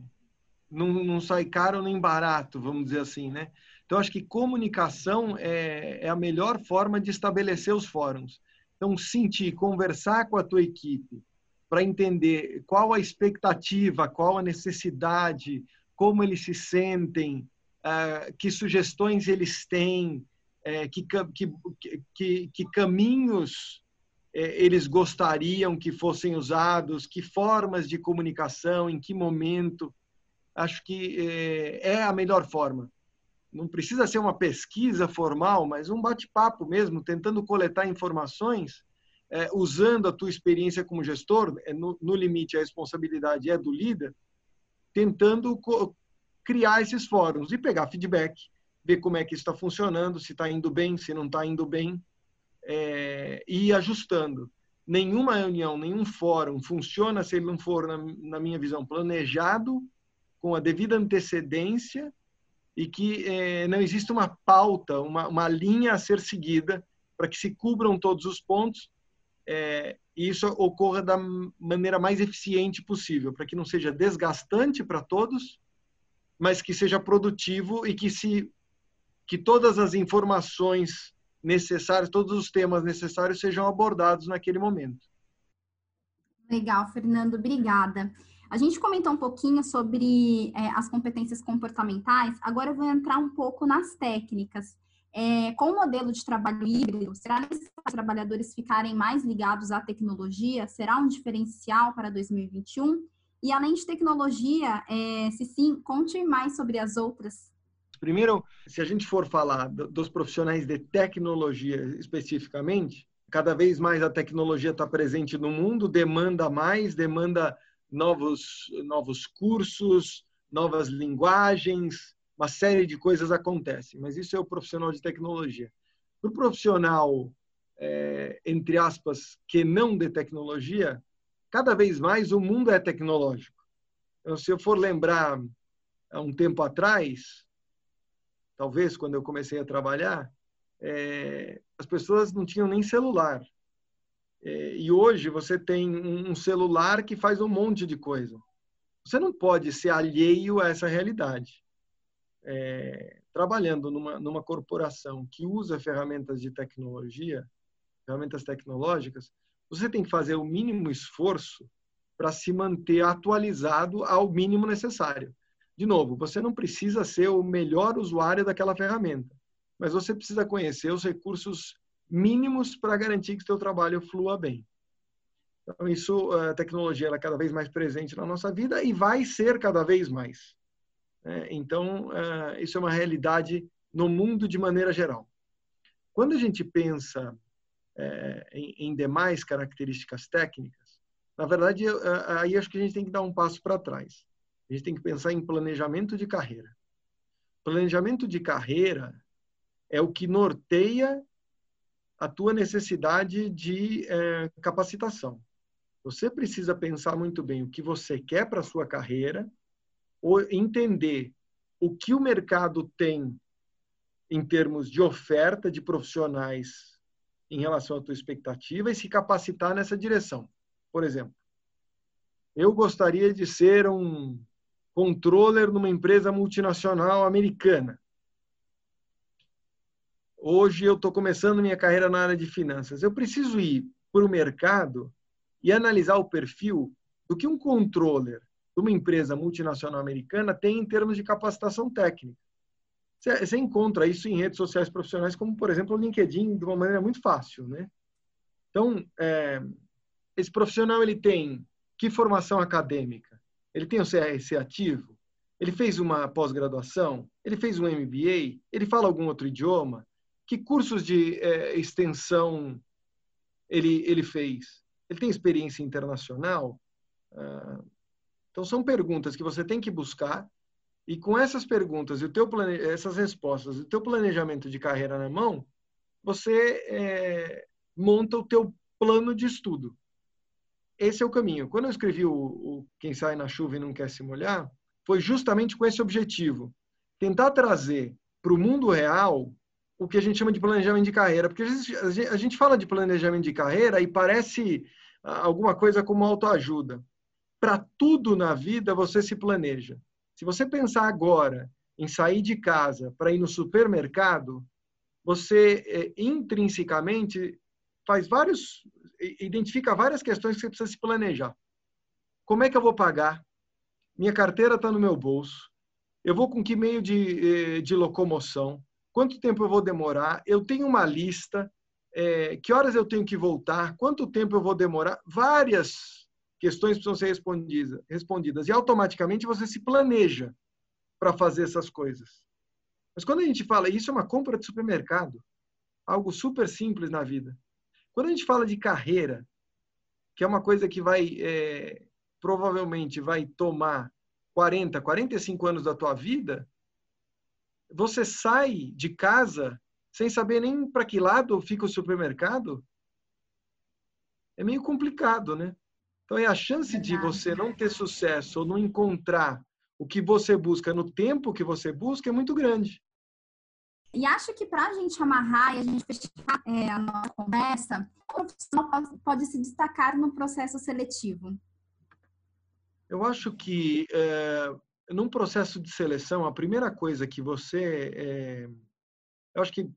não, 0.70 0.88
não 1.06 1.22
sai 1.22 1.46
caro 1.46 1.82
nem 1.82 2.00
barato, 2.00 2.60
vamos 2.60 2.86
dizer 2.86 3.02
assim, 3.02 3.30
né? 3.30 3.52
Então, 3.88 3.98
acho 3.98 4.12
que 4.12 4.22
comunicação 4.22 5.38
é, 5.40 6.00
é 6.02 6.10
a 6.10 6.16
melhor 6.16 6.60
forma 6.60 7.00
de 7.00 7.10
estabelecer 7.10 7.74
os 7.74 7.86
fóruns. 7.86 8.42
Então, 8.76 8.98
sentir, 8.98 9.54
conversar 9.54 10.26
com 10.30 10.36
a 10.36 10.44
tua 10.44 10.62
equipe 10.62 11.24
para 11.70 11.82
entender 11.82 12.64
qual 12.68 12.94
a 12.94 13.00
expectativa, 13.00 14.06
qual 14.10 14.38
a 14.38 14.44
necessidade, 14.44 15.64
como 15.96 16.22
eles 16.22 16.44
se 16.44 16.54
sentem, 16.54 17.48
uh, 17.80 18.34
que 18.38 18.52
sugestões 18.52 19.30
eles 19.30 19.66
têm, 19.66 20.18
uh, 20.66 20.90
que, 20.92 21.08
que, 21.34 21.54
que, 22.14 22.50
que 22.54 22.66
caminhos 22.72 23.82
é, 24.34 24.62
eles 24.62 24.86
gostariam 24.86 25.78
que 25.78 25.94
fossem 25.94 26.36
usados, 26.36 27.08
que 27.08 27.22
formas 27.22 27.88
de 27.88 27.98
comunicação, 27.98 28.90
em 28.90 29.00
que 29.00 29.14
momento. 29.14 29.94
Acho 30.54 30.84
que 30.84 31.26
é, 31.26 31.94
é 31.94 32.04
a 32.04 32.12
melhor 32.12 32.46
forma. 32.46 32.92
Não 33.58 33.68
precisa 33.68 34.06
ser 34.06 34.20
uma 34.20 34.38
pesquisa 34.38 35.08
formal, 35.08 35.66
mas 35.66 35.90
um 35.90 36.00
bate-papo 36.00 36.64
mesmo, 36.64 37.04
tentando 37.04 37.44
coletar 37.44 37.88
informações 37.88 38.84
é, 39.32 39.50
usando 39.52 40.08
a 40.08 40.14
tua 40.14 40.30
experiência 40.30 40.86
como 40.86 41.04
gestor, 41.04 41.60
é, 41.66 41.74
no, 41.74 41.98
no, 42.00 42.16
limite 42.16 42.56
a 42.56 42.60
responsabilidade 42.60 43.50
é 43.50 43.58
do 43.58 43.72
líder, 43.72 44.16
tentando 44.94 45.60
criar 46.46 46.84
esses 46.84 47.08
fóruns 47.08 47.52
e 47.52 47.58
pegar 47.58 47.88
feedback, 47.88 48.40
ver 48.86 48.98
como 48.98 49.18
é 49.18 49.26
que 49.26 49.34
está 49.34 49.56
funcionando, 49.56 50.20
se 50.20 50.34
está 50.34 50.50
indo 50.50 50.70
bem, 50.70 50.96
se 50.96 51.12
não 51.12 51.26
está 51.26 51.44
indo 51.44 51.66
bem, 51.66 52.00
é, 52.64 53.44
e 53.48 53.70
ir 53.70 53.74
ajustando. 53.74 54.52
Nenhuma 54.86 55.36
reunião, 55.36 55.78
nenhum 55.78 56.06
fórum 56.06 56.62
funciona 56.62 57.24
se 57.24 57.38
ele 57.38 57.46
não 57.46 57.58
for, 57.58 57.88
na, 57.88 57.98
na 58.20 58.40
minha 58.40 58.60
visão, 58.60 58.86
planejado, 58.86 59.82
com 60.40 60.54
a 60.54 60.60
devida 60.60 60.96
antecedência 60.96 62.14
e 62.78 62.88
que 62.88 63.26
é, 63.26 63.68
não 63.68 63.82
existe 63.82 64.12
uma 64.12 64.38
pauta, 64.46 65.02
uma, 65.02 65.28
uma 65.28 65.48
linha 65.48 65.94
a 65.94 65.98
ser 65.98 66.20
seguida 66.20 66.86
para 67.18 67.28
que 67.28 67.36
se 67.36 67.56
cubram 67.56 68.00
todos 68.00 68.26
os 68.26 68.40
pontos 68.40 68.92
é, 69.48 69.98
e 70.16 70.30
isso 70.30 70.48
ocorra 70.48 71.02
da 71.02 71.18
maneira 71.60 71.98
mais 71.98 72.20
eficiente 72.20 72.84
possível, 72.84 73.34
para 73.34 73.48
que 73.48 73.56
não 73.56 73.66
seja 73.66 73.92
desgastante 73.92 74.84
para 74.84 75.02
todos, 75.02 75.60
mas 76.38 76.62
que 76.62 76.74
seja 76.74 77.00
produtivo 77.00 77.88
e 77.88 77.96
que 77.96 78.12
se 78.12 78.52
que 79.26 79.38
todas 79.38 79.78
as 79.78 79.94
informações 79.94 81.14
necessárias, 81.44 82.10
todos 82.10 82.32
os 82.38 82.50
temas 82.50 82.82
necessários 82.84 83.42
sejam 83.42 83.68
abordados 83.68 84.26
naquele 84.28 84.58
momento. 84.58 85.06
Legal, 86.50 86.88
Fernando, 86.94 87.34
obrigada. 87.34 88.10
A 88.50 88.58
gente 88.58 88.80
comentou 88.80 89.12
um 89.12 89.18
pouquinho 89.18 89.64
sobre 89.64 90.52
é, 90.56 90.70
as 90.70 90.90
competências 90.90 91.42
comportamentais, 91.42 92.38
agora 92.42 92.72
eu 92.72 92.76
vou 92.76 92.86
entrar 92.86 93.18
um 93.18 93.30
pouco 93.30 93.66
nas 93.66 93.96
técnicas. 93.96 94.78
É, 95.14 95.52
com 95.54 95.72
o 95.72 95.76
modelo 95.76 96.12
de 96.12 96.24
trabalho 96.24 96.66
híbrido, 96.66 97.14
será 97.16 97.40
necessário 97.40 97.84
os 97.86 97.94
trabalhadores 97.94 98.54
ficarem 98.54 98.94
mais 98.94 99.24
ligados 99.24 99.72
à 99.72 99.82
tecnologia? 99.82 100.68
Será 100.68 100.98
um 100.98 101.08
diferencial 101.08 101.94
para 101.94 102.10
2021? 102.10 103.04
E 103.42 103.52
além 103.52 103.74
de 103.74 103.86
tecnologia, 103.86 104.84
é, 104.90 105.32
se 105.32 105.46
sim, 105.46 105.80
conte 105.84 106.24
mais 106.24 106.56
sobre 106.56 106.80
as 106.80 106.98
outras. 106.98 107.52
Primeiro, 108.00 108.44
se 108.68 108.80
a 108.80 108.86
gente 108.86 109.08
for 109.08 109.28
falar 109.28 109.68
dos 109.70 110.08
profissionais 110.08 110.66
de 110.66 110.78
tecnologia 110.78 111.84
especificamente, 112.00 113.08
cada 113.32 113.54
vez 113.56 113.80
mais 113.80 114.04
a 114.04 114.10
tecnologia 114.10 114.72
está 114.72 114.86
presente 114.86 115.38
no 115.38 115.52
mundo, 115.52 115.88
demanda 115.88 116.50
mais, 116.50 116.96
demanda 116.96 117.58
novos, 117.92 118.68
novos 118.86 119.26
cursos, 119.26 120.26
novas 120.52 120.88
linguagens, 120.88 122.16
uma 122.38 122.48
série 122.48 122.86
de 122.86 122.98
coisas 122.98 123.32
acontecem, 123.32 124.00
mas 124.00 124.16
isso 124.18 124.36
é 124.36 124.40
o 124.40 124.46
profissional 124.46 124.92
de 124.92 125.02
tecnologia. 125.02 125.72
Para 126.22 126.30
o 126.30 126.34
profissional, 126.34 127.32
é, 127.78 128.40
entre 128.46 128.78
aspas, 128.78 129.40
que 129.48 129.64
não 129.64 129.98
de 129.98 130.10
tecnologia, 130.10 131.04
cada 131.50 131.74
vez 131.74 132.00
mais 132.00 132.32
o 132.32 132.40
mundo 132.40 132.70
é 132.70 132.80
tecnológico. 132.80 133.64
Então, 134.22 134.38
se 134.38 134.52
eu 134.52 134.60
for 134.60 134.78
lembrar 134.78 135.42
há 136.12 136.22
um 136.22 136.34
tempo 136.34 136.62
atrás, 136.62 137.46
talvez 138.58 138.98
quando 138.98 139.16
eu 139.16 139.24
comecei 139.24 139.60
a 139.60 139.66
trabalhar, 139.66 140.32
é, 140.80 141.62
as 141.78 141.86
pessoas 141.86 142.32
não 142.34 142.46
tinham 142.46 142.68
nem 142.68 142.84
celular. 142.84 143.42
É, 144.44 144.78
e 144.78 144.92
hoje 144.92 145.30
você 145.30 145.58
tem 145.58 145.90
um 145.90 146.36
celular 146.36 147.04
que 147.04 147.16
faz 147.16 147.42
um 147.42 147.48
monte 147.48 147.86
de 147.86 147.98
coisa. 147.98 148.38
Você 149.06 149.20
não 149.20 149.34
pode 149.34 149.72
ser 149.72 149.90
alheio 149.90 150.60
a 150.60 150.70
essa 150.70 150.88
realidade 150.88 151.64
é, 152.48 153.20
trabalhando 153.34 153.92
numa, 153.92 154.20
numa 154.20 154.42
corporação 154.42 155.28
que 155.30 155.46
usa 155.46 155.80
ferramentas 155.80 156.42
de 156.42 156.50
tecnologia, 156.50 157.46
ferramentas 158.06 158.44
tecnológicas, 158.44 159.32
você 159.70 159.90
tem 159.90 160.02
que 160.02 160.10
fazer 160.10 160.36
o 160.36 160.46
mínimo 160.46 160.90
esforço 160.90 161.70
para 162.18 162.32
se 162.32 162.54
manter 162.54 163.04
atualizado 163.04 164.04
ao 164.06 164.32
mínimo 164.32 164.66
necessário. 164.66 165.36
De 165.76 165.86
novo, 165.86 166.16
você 166.16 166.42
não 166.42 166.54
precisa 166.54 167.04
ser 167.04 167.28
o 167.28 167.44
melhor 167.44 167.98
usuário 167.98 168.46
daquela 168.46 168.76
ferramenta, 168.76 169.36
mas 169.78 169.94
você 169.94 170.16
precisa 170.16 170.46
conhecer 170.46 170.92
os 170.92 171.04
recursos 171.04 171.76
mínimos 172.10 172.76
para 172.76 172.98
garantir 172.98 173.36
que 173.36 173.44
o 173.44 173.46
seu 173.46 173.58
trabalho 173.58 174.02
flua 174.02 174.38
bem. 174.38 174.66
Então, 175.68 175.88
isso, 175.88 176.32
a 176.32 176.54
tecnologia 176.54 177.08
ela 177.08 177.18
é 177.18 177.20
cada 177.20 177.38
vez 177.38 177.52
mais 177.52 177.68
presente 177.68 178.16
na 178.16 178.26
nossa 178.26 178.52
vida 178.54 178.82
e 178.82 178.94
vai 178.94 179.26
ser 179.26 179.60
cada 179.60 179.84
vez 179.84 180.08
mais. 180.08 180.56
É, 181.26 181.54
então, 181.54 182.10
é, 182.14 182.62
isso 182.62 182.78
é 182.78 182.80
uma 182.80 182.92
realidade 182.92 183.70
no 183.94 184.08
mundo 184.08 184.48
de 184.48 184.58
maneira 184.58 184.94
geral. 184.94 185.30
Quando 186.14 186.34
a 186.34 186.38
gente 186.38 186.64
pensa 186.64 187.38
é, 187.98 188.48
em, 188.54 188.96
demais 188.96 189.44
características 189.44 190.28
técnicas, 190.28 190.98
na 191.38 191.46
verdade, 191.46 191.86
aí 192.40 192.58
acho 192.58 192.70
que 192.70 192.78
a 192.80 192.82
gente 192.82 192.94
tem 192.94 193.06
que 193.06 193.12
dar 193.12 193.22
um 193.22 193.32
passo 193.32 193.62
para 193.62 193.78
trás. 193.78 194.26
A 194.70 194.74
gente 194.74 194.84
tem 194.84 194.96
que 194.96 195.02
pensar 195.02 195.32
em 195.32 195.46
planejamento 195.46 196.18
de 196.18 196.26
carreira. 196.26 196.76
Planejamento 197.64 198.28
de 198.28 198.40
carreira 198.40 199.14
é 199.90 200.02
o 200.02 200.12
que 200.12 200.26
norteia 200.26 201.22
a 202.20 202.28
tua 202.28 202.54
necessidade 202.54 203.50
de 203.50 204.08
capacitação. 204.62 205.42
Você 206.04 206.30
precisa 206.30 206.74
pensar 206.74 207.16
muito 207.16 207.44
bem 207.44 207.64
o 207.64 207.70
que 207.70 207.82
você 207.82 208.18
quer 208.18 208.50
para 208.50 208.62
a 208.62 208.64
sua 208.64 208.86
carreira 208.86 209.50
entender 210.50 211.34
o 211.80 211.96
que 211.96 212.14
o 212.14 212.20
mercado 212.20 212.92
tem 212.98 213.40
em 214.30 214.46
termos 214.46 214.90
de 214.90 215.02
oferta 215.02 215.70
de 215.70 215.82
profissionais 215.82 216.98
em 217.50 217.62
relação 217.62 217.98
à 217.98 218.02
tua 218.02 218.14
expectativa 218.14 218.92
e 218.92 218.96
se 218.96 219.08
capacitar 219.08 219.74
nessa 219.76 219.96
direção. 219.96 220.50
Por 220.92 221.04
exemplo, 221.04 221.34
eu 222.56 222.74
gostaria 222.74 223.34
de 223.34 223.46
ser 223.46 223.88
um 223.88 224.38
controller 224.94 225.72
numa 225.72 225.88
empresa 225.88 226.32
multinacional 226.32 227.26
americana. 227.26 228.00
Hoje 230.50 230.86
eu 230.86 230.94
estou 230.94 231.12
começando 231.12 231.62
minha 231.62 231.76
carreira 231.76 232.08
na 232.08 232.20
área 232.20 232.38
de 232.38 232.46
finanças. 232.46 233.04
Eu 233.04 233.12
preciso 233.12 233.60
ir 233.60 233.86
para 234.14 234.24
o 234.24 234.30
mercado 234.30 235.14
e 235.62 235.74
analisar 235.74 236.16
o 236.16 236.24
perfil 236.24 236.90
do 237.28 237.36
que 237.36 237.46
um 237.46 237.58
controller 237.58 238.40
de 238.40 238.82
uma 238.82 238.90
empresa 238.90 239.36
multinacional 239.36 240.00
americana 240.00 240.54
tem 240.54 240.80
em 240.80 240.86
termos 240.86 241.18
de 241.18 241.24
capacitação 241.24 241.90
técnica. 241.90 242.40
Você 243.20 243.58
encontra 243.58 244.08
isso 244.08 244.30
em 244.30 244.38
redes 244.38 244.56
sociais 244.56 244.90
profissionais, 244.90 245.36
como, 245.36 245.54
por 245.54 245.70
exemplo, 245.70 245.98
o 245.98 246.00
LinkedIn, 246.00 246.58
de 246.58 246.64
uma 246.64 246.78
maneira 246.78 247.02
muito 247.02 247.20
fácil. 247.20 247.68
Né? 247.68 247.86
Então, 248.70 249.06
é, 249.20 249.62
esse 250.38 250.50
profissional 250.50 251.04
ele 251.04 251.18
tem 251.18 251.68
que 251.98 252.10
formação 252.10 252.62
acadêmica? 252.62 253.38
Ele 253.74 253.86
tem 253.86 254.00
o 254.00 254.10
CRC 254.10 254.56
ativo? 254.56 255.14
Ele 255.60 255.74
fez 255.74 256.00
uma 256.00 256.26
pós-graduação? 256.26 257.30
Ele 257.44 257.58
fez 257.58 257.80
um 257.80 257.86
MBA? 257.86 258.62
Ele 258.72 258.86
fala 258.86 259.08
algum 259.08 259.26
outro 259.26 259.46
idioma? 259.46 260.08
Que 260.48 260.58
cursos 260.58 261.04
de 261.06 261.40
é, 261.40 261.78
extensão 261.78 262.82
ele, 263.70 264.04
ele 264.08 264.24
fez? 264.24 264.84
Ele 265.10 265.20
tem 265.20 265.30
experiência 265.30 265.84
internacional? 265.84 266.80
Ah, 267.34 267.84
então, 268.50 268.64
são 268.66 268.84
perguntas 268.84 269.36
que 269.36 269.44
você 269.44 269.64
tem 269.64 269.80
que 269.80 269.92
buscar 269.92 270.50
e 271.08 271.18
com 271.18 271.38
essas 271.38 271.66
perguntas 271.66 272.22
e 272.22 272.26
o 272.26 272.32
teu 272.32 272.48
plane... 272.48 272.76
essas 272.76 273.16
respostas, 273.16 273.78
o 273.78 273.86
teu 273.86 274.02
planejamento 274.02 274.70
de 274.70 274.80
carreira 274.80 275.18
na 275.18 275.30
mão, 275.30 275.66
você 276.24 276.84
é, 276.90 277.68
monta 277.96 278.38
o 278.38 278.44
teu 278.44 278.74
plano 279.00 279.36
de 279.36 279.46
estudo. 279.46 279.96
Esse 280.98 281.22
é 281.22 281.26
o 281.26 281.30
caminho. 281.30 281.70
Quando 281.70 281.86
eu 281.86 281.92
escrevi 281.92 282.26
o, 282.26 282.34
o 282.34 282.88
Quem 283.00 283.14
Sai 283.14 283.36
na 283.36 283.48
Chuva 283.48 283.78
e 283.78 283.80
Não 283.80 283.94
Quer 283.94 284.10
Se 284.10 284.24
Molhar, 284.24 284.70
foi 285.06 285.22
justamente 285.22 285.78
com 285.78 285.86
esse 285.86 286.02
objetivo. 286.02 286.74
Tentar 287.20 287.52
trazer 287.52 288.16
para 288.42 288.54
o 288.54 288.58
mundo 288.58 288.90
real 288.90 289.54
o 290.00 290.08
que 290.08 290.18
a 290.18 290.22
gente 290.22 290.38
chama 290.38 290.52
de 290.52 290.60
planejamento 290.60 291.06
de 291.06 291.12
carreira. 291.12 291.50
Porque 291.50 291.64
a 291.64 292.38
gente 292.38 292.58
fala 292.58 292.78
de 292.78 292.86
planejamento 292.86 293.44
de 293.44 293.54
carreira 293.54 294.00
e 294.00 294.08
parece 294.08 294.86
ah, 295.24 295.40
alguma 295.46 295.76
coisa 295.76 296.04
como 296.04 296.24
autoajuda 296.24 297.04
para 297.60 297.86
tudo 297.98 298.36
na 298.36 298.54
vida 298.54 298.94
você 298.94 299.22
se 299.22 299.36
planeja. 299.36 300.00
Se 300.36 300.46
você 300.46 300.66
pensar 300.66 301.08
agora 301.08 301.70
em 301.98 302.08
sair 302.08 302.42
de 302.42 302.56
casa 302.56 303.14
para 303.18 303.32
ir 303.32 303.40
no 303.40 303.48
supermercado, 303.48 304.64
você 305.24 305.84
é, 305.88 306.14
intrinsecamente 306.22 307.60
faz 308.06 308.28
vários, 308.28 308.84
identifica 309.40 309.96
várias 309.96 310.22
questões 310.22 310.56
que 310.56 310.62
você 310.62 310.70
precisa 310.70 310.92
se 310.92 311.00
planejar. 311.00 311.56
Como 312.46 312.64
é 312.64 312.70
que 312.70 312.78
eu 312.78 312.82
vou 312.82 312.94
pagar? 312.94 313.44
Minha 314.18 314.32
carteira 314.32 314.76
está 314.76 314.92
no 314.92 315.00
meu 315.00 315.16
bolso. 315.16 315.70
Eu 316.24 316.36
vou 316.36 316.50
com 316.50 316.64
que 316.64 316.76
meio 316.76 317.02
de, 317.02 317.82
de 317.82 317.96
locomoção? 317.96 318.82
Quanto 319.18 319.40
tempo 319.40 319.64
eu 319.64 319.68
vou 319.68 319.82
demorar? 319.82 320.44
Eu 320.46 320.64
tenho 320.64 320.86
uma 320.86 321.04
lista. 321.04 321.74
É, 322.14 322.56
que 322.58 322.72
horas 322.72 322.94
eu 322.94 323.04
tenho 323.04 323.26
que 323.26 323.36
voltar? 323.36 323.98
Quanto 323.98 324.28
tempo 324.28 324.56
eu 324.56 324.62
vou 324.62 324.76
demorar? 324.76 325.20
Várias 325.26 326.28
questões 326.60 326.98
precisam 326.98 327.16
ser 327.16 327.26
respondidas, 327.26 328.00
respondidas 328.08 328.68
e 328.68 328.72
automaticamente 328.72 329.48
você 329.48 329.66
se 329.66 329.80
planeja 329.80 330.54
para 331.20 331.34
fazer 331.34 331.64
essas 331.64 331.90
coisas. 331.90 332.44
Mas 333.16 333.26
quando 333.26 333.40
a 333.40 333.44
gente 333.44 333.64
fala 333.64 333.90
isso 333.90 334.12
é 334.12 334.14
uma 334.14 334.28
compra 334.28 334.56
de 334.56 334.68
supermercado, 334.68 335.44
algo 336.06 336.32
super 336.32 336.70
simples 336.70 337.10
na 337.10 337.24
vida. 337.24 337.58
Quando 338.14 338.28
a 338.28 338.30
gente 338.30 338.46
fala 338.46 338.68
de 338.68 338.78
carreira, 338.78 339.44
que 340.36 340.44
é 340.44 340.48
uma 340.48 340.62
coisa 340.62 340.88
que 340.88 341.02
vai 341.02 341.42
é, 341.42 342.04
provavelmente 342.40 343.20
vai 343.20 343.48
tomar 343.48 344.14
40, 344.54 345.02
45 345.02 345.66
anos 345.66 345.82
da 345.82 345.96
tua 345.96 346.14
vida, 346.14 346.70
você 347.92 348.26
sai 348.26 348.92
de 348.96 349.10
casa 349.10 349.80
sem 350.12 350.30
saber 350.30 350.60
nem 350.62 350.90
para 350.90 351.06
que 351.06 351.20
lado 351.20 351.60
fica 351.62 351.86
o 351.86 351.90
supermercado, 351.90 352.84
é 354.58 354.64
meio 354.64 354.82
complicado, 354.82 355.56
né? 355.56 355.76
Então, 356.26 356.38
é 356.38 356.46
a 356.46 356.56
chance 356.56 357.00
de 357.00 357.16
você 357.18 357.56
não 357.56 357.74
ter 357.74 357.90
sucesso 357.90 358.60
ou 358.60 358.66
não 358.66 358.78
encontrar 358.78 359.64
o 359.98 360.06
que 360.06 360.22
você 360.22 360.58
busca 360.58 360.94
no 360.94 361.10
tempo 361.10 361.54
que 361.54 361.64
você 361.64 361.92
busca 361.92 362.30
é 362.30 362.34
muito 362.34 362.54
grande. 362.54 363.02
E 364.14 364.26
acho 364.26 364.54
que 364.54 364.66
para 364.66 364.88
a 364.88 364.94
gente 364.94 365.22
amarrar 365.22 365.76
e 365.76 365.80
a 365.80 365.84
gente 365.84 366.04
fechar 366.06 366.64
é, 366.66 366.90
a 366.90 367.00
nossa 367.00 367.30
conversa, 367.30 368.12
o 368.18 368.34
profissional 368.34 368.90
pode, 368.90 369.18
pode 369.20 369.46
se 369.46 369.60
destacar 369.60 370.18
no 370.18 370.34
processo 370.34 370.80
seletivo. 370.80 371.58
Eu 373.10 373.24
acho 373.24 373.54
que 373.54 374.06
é, 374.12 374.76
num 375.10 375.30
processo 375.30 375.80
de 375.80 375.92
seleção, 375.92 376.46
a 376.46 376.54
primeira 376.54 376.92
coisa 376.92 377.28
que 377.28 377.42
você. 377.42 378.12
É, 378.16 378.70
eu 379.56 379.62
acho 379.62 379.72
que 379.72 379.90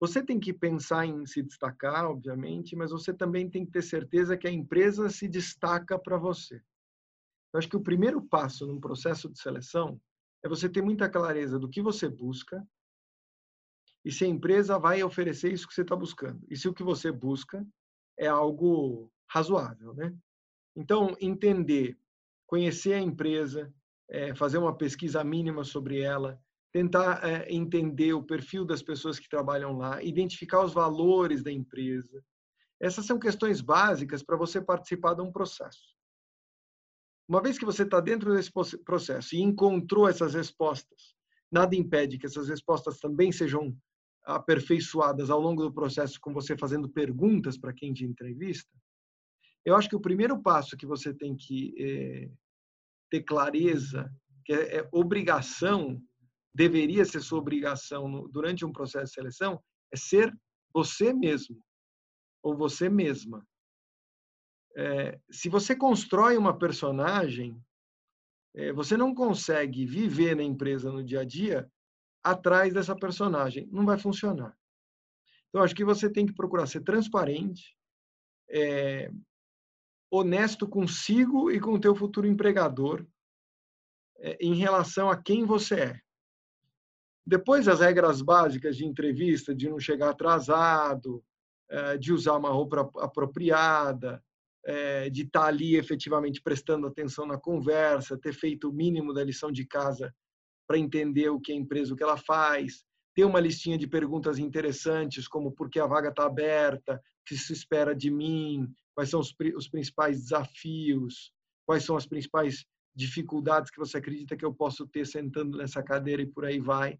você 0.00 0.22
tem 0.22 0.40
que 0.40 0.52
pensar 0.52 1.06
em 1.06 1.24
se 1.26 1.42
destacar, 1.42 2.06
obviamente, 2.06 2.74
mas 2.74 2.90
você 2.90 3.12
também 3.12 3.48
tem 3.48 3.64
que 3.64 3.72
ter 3.72 3.82
certeza 3.82 4.36
que 4.36 4.46
a 4.46 4.52
empresa 4.52 5.08
se 5.08 5.28
destaca 5.28 5.98
para 5.98 6.18
você. 6.18 6.56
Eu 7.52 7.58
acho 7.58 7.68
que 7.68 7.76
o 7.76 7.82
primeiro 7.82 8.20
passo 8.20 8.66
num 8.66 8.80
processo 8.80 9.30
de 9.30 9.38
seleção 9.38 10.00
é 10.42 10.48
você 10.48 10.68
ter 10.68 10.82
muita 10.82 11.08
clareza 11.08 11.58
do 11.58 11.68
que 11.68 11.80
você 11.80 12.08
busca 12.08 12.66
e 14.04 14.12
se 14.12 14.24
a 14.24 14.28
empresa 14.28 14.78
vai 14.78 15.02
oferecer 15.02 15.52
isso 15.52 15.66
que 15.66 15.72
você 15.72 15.82
está 15.82 15.96
buscando. 15.96 16.44
E 16.50 16.56
se 16.56 16.68
o 16.68 16.74
que 16.74 16.82
você 16.82 17.10
busca 17.10 17.66
é 18.18 18.26
algo 18.26 19.10
razoável, 19.26 19.94
né? 19.94 20.14
Então, 20.76 21.16
entender 21.20 21.96
conhecer 22.46 22.92
a 22.92 23.00
empresa, 23.00 23.72
é, 24.14 24.34
fazer 24.34 24.58
uma 24.58 24.76
pesquisa 24.76 25.24
mínima 25.24 25.64
sobre 25.64 26.00
ela, 26.00 26.40
tentar 26.72 27.20
é, 27.24 27.52
entender 27.52 28.12
o 28.12 28.22
perfil 28.22 28.64
das 28.64 28.80
pessoas 28.80 29.18
que 29.18 29.28
trabalham 29.28 29.76
lá, 29.76 30.02
identificar 30.02 30.64
os 30.64 30.72
valores 30.72 31.42
da 31.42 31.50
empresa. 31.50 32.24
Essas 32.80 33.06
são 33.06 33.18
questões 33.18 33.60
básicas 33.60 34.22
para 34.22 34.36
você 34.36 34.60
participar 34.60 35.14
de 35.14 35.22
um 35.22 35.32
processo. 35.32 35.94
Uma 37.28 37.42
vez 37.42 37.58
que 37.58 37.64
você 37.64 37.82
está 37.82 38.00
dentro 38.00 38.32
desse 38.34 38.52
processo 38.84 39.34
e 39.34 39.40
encontrou 39.40 40.08
essas 40.08 40.34
respostas, 40.34 41.14
nada 41.50 41.74
impede 41.74 42.18
que 42.18 42.26
essas 42.26 42.48
respostas 42.48 43.00
também 43.00 43.32
sejam 43.32 43.76
aperfeiçoadas 44.24 45.28
ao 45.28 45.40
longo 45.40 45.62
do 45.62 45.72
processo 45.72 46.20
com 46.20 46.32
você 46.32 46.56
fazendo 46.56 46.88
perguntas 46.88 47.58
para 47.58 47.72
quem 47.72 47.92
te 47.92 48.04
entrevista. 48.04 48.70
Eu 49.64 49.74
acho 49.74 49.88
que 49.88 49.96
o 49.96 50.00
primeiro 50.00 50.40
passo 50.40 50.76
que 50.76 50.86
você 50.86 51.12
tem 51.12 51.34
que 51.34 51.74
é, 51.78 52.30
ter 53.10 53.22
clareza, 53.22 54.10
que 54.44 54.52
é, 54.52 54.78
é, 54.78 54.88
obrigação, 54.92 56.00
deveria 56.54 57.04
ser 57.04 57.20
sua 57.20 57.38
obrigação 57.38 58.08
no, 58.08 58.28
durante 58.28 58.64
um 58.64 58.72
processo 58.72 59.06
de 59.06 59.14
seleção, 59.14 59.62
é 59.92 59.96
ser 59.96 60.32
você 60.72 61.12
mesmo 61.12 61.64
ou 62.42 62.56
você 62.56 62.88
mesma. 62.88 63.46
É, 64.76 65.18
se 65.30 65.48
você 65.48 65.74
constrói 65.74 66.36
uma 66.36 66.58
personagem, 66.58 67.56
é, 68.54 68.72
você 68.72 68.96
não 68.96 69.14
consegue 69.14 69.86
viver 69.86 70.36
na 70.36 70.42
empresa 70.42 70.90
no 70.90 71.02
dia 71.02 71.20
a 71.20 71.24
dia 71.24 71.70
atrás 72.22 72.72
dessa 72.72 72.94
personagem. 72.94 73.68
Não 73.70 73.84
vai 73.84 73.98
funcionar. 73.98 74.56
Então, 75.48 75.62
acho 75.62 75.74
que 75.74 75.84
você 75.84 76.10
tem 76.10 76.26
que 76.26 76.34
procurar 76.34 76.66
ser 76.66 76.82
transparente, 76.82 77.76
é, 78.50 79.10
honesto 80.16 80.68
consigo 80.68 81.50
e 81.50 81.58
com 81.58 81.74
o 81.74 81.80
teu 81.80 81.94
futuro 81.94 82.26
empregador 82.26 83.06
é, 84.18 84.36
em 84.40 84.54
relação 84.54 85.10
a 85.10 85.20
quem 85.20 85.44
você 85.44 85.74
é. 85.74 86.00
Depois 87.26 87.66
as 87.66 87.80
regras 87.80 88.20
básicas 88.20 88.76
de 88.76 88.84
entrevista, 88.84 89.54
de 89.54 89.68
não 89.68 89.80
chegar 89.80 90.10
atrasado, 90.10 91.24
é, 91.70 91.96
de 91.96 92.12
usar 92.12 92.36
uma 92.36 92.50
roupa 92.50 92.90
apropriada, 92.98 94.22
é, 94.64 95.10
de 95.10 95.22
estar 95.22 95.46
ali 95.46 95.76
efetivamente 95.76 96.40
prestando 96.40 96.86
atenção 96.86 97.26
na 97.26 97.38
conversa, 97.38 98.18
ter 98.18 98.32
feito 98.32 98.68
o 98.68 98.72
mínimo 98.72 99.12
da 99.12 99.24
lição 99.24 99.50
de 99.50 99.66
casa 99.66 100.14
para 100.66 100.78
entender 100.78 101.28
o 101.28 101.40
que 101.40 101.52
é 101.52 101.54
a 101.54 101.58
empresa, 101.58 101.92
o 101.92 101.96
que 101.96 102.02
ela 102.02 102.16
faz, 102.16 102.84
ter 103.14 103.24
uma 103.24 103.40
listinha 103.40 103.78
de 103.78 103.86
perguntas 103.86 104.38
interessantes, 104.38 105.28
como 105.28 105.52
por 105.52 105.70
que 105.70 105.78
a 105.78 105.86
vaga 105.86 106.08
está 106.08 106.24
aberta, 106.24 106.96
o 106.96 107.24
que 107.24 107.36
se 107.36 107.52
espera 107.52 107.94
de 107.94 108.10
mim, 108.10 108.72
quais 108.94 109.10
são 109.10 109.20
os, 109.20 109.34
os 109.56 109.68
principais 109.68 110.20
desafios, 110.22 111.32
quais 111.66 111.84
são 111.84 111.96
as 111.96 112.06
principais 112.06 112.64
dificuldades 112.94 113.70
que 113.70 113.78
você 113.78 113.98
acredita 113.98 114.36
que 114.36 114.44
eu 114.44 114.54
posso 114.54 114.86
ter 114.86 115.06
sentando 115.06 115.58
nessa 115.58 115.82
cadeira 115.82 116.22
e 116.22 116.26
por 116.26 116.44
aí 116.44 116.60
vai. 116.60 116.98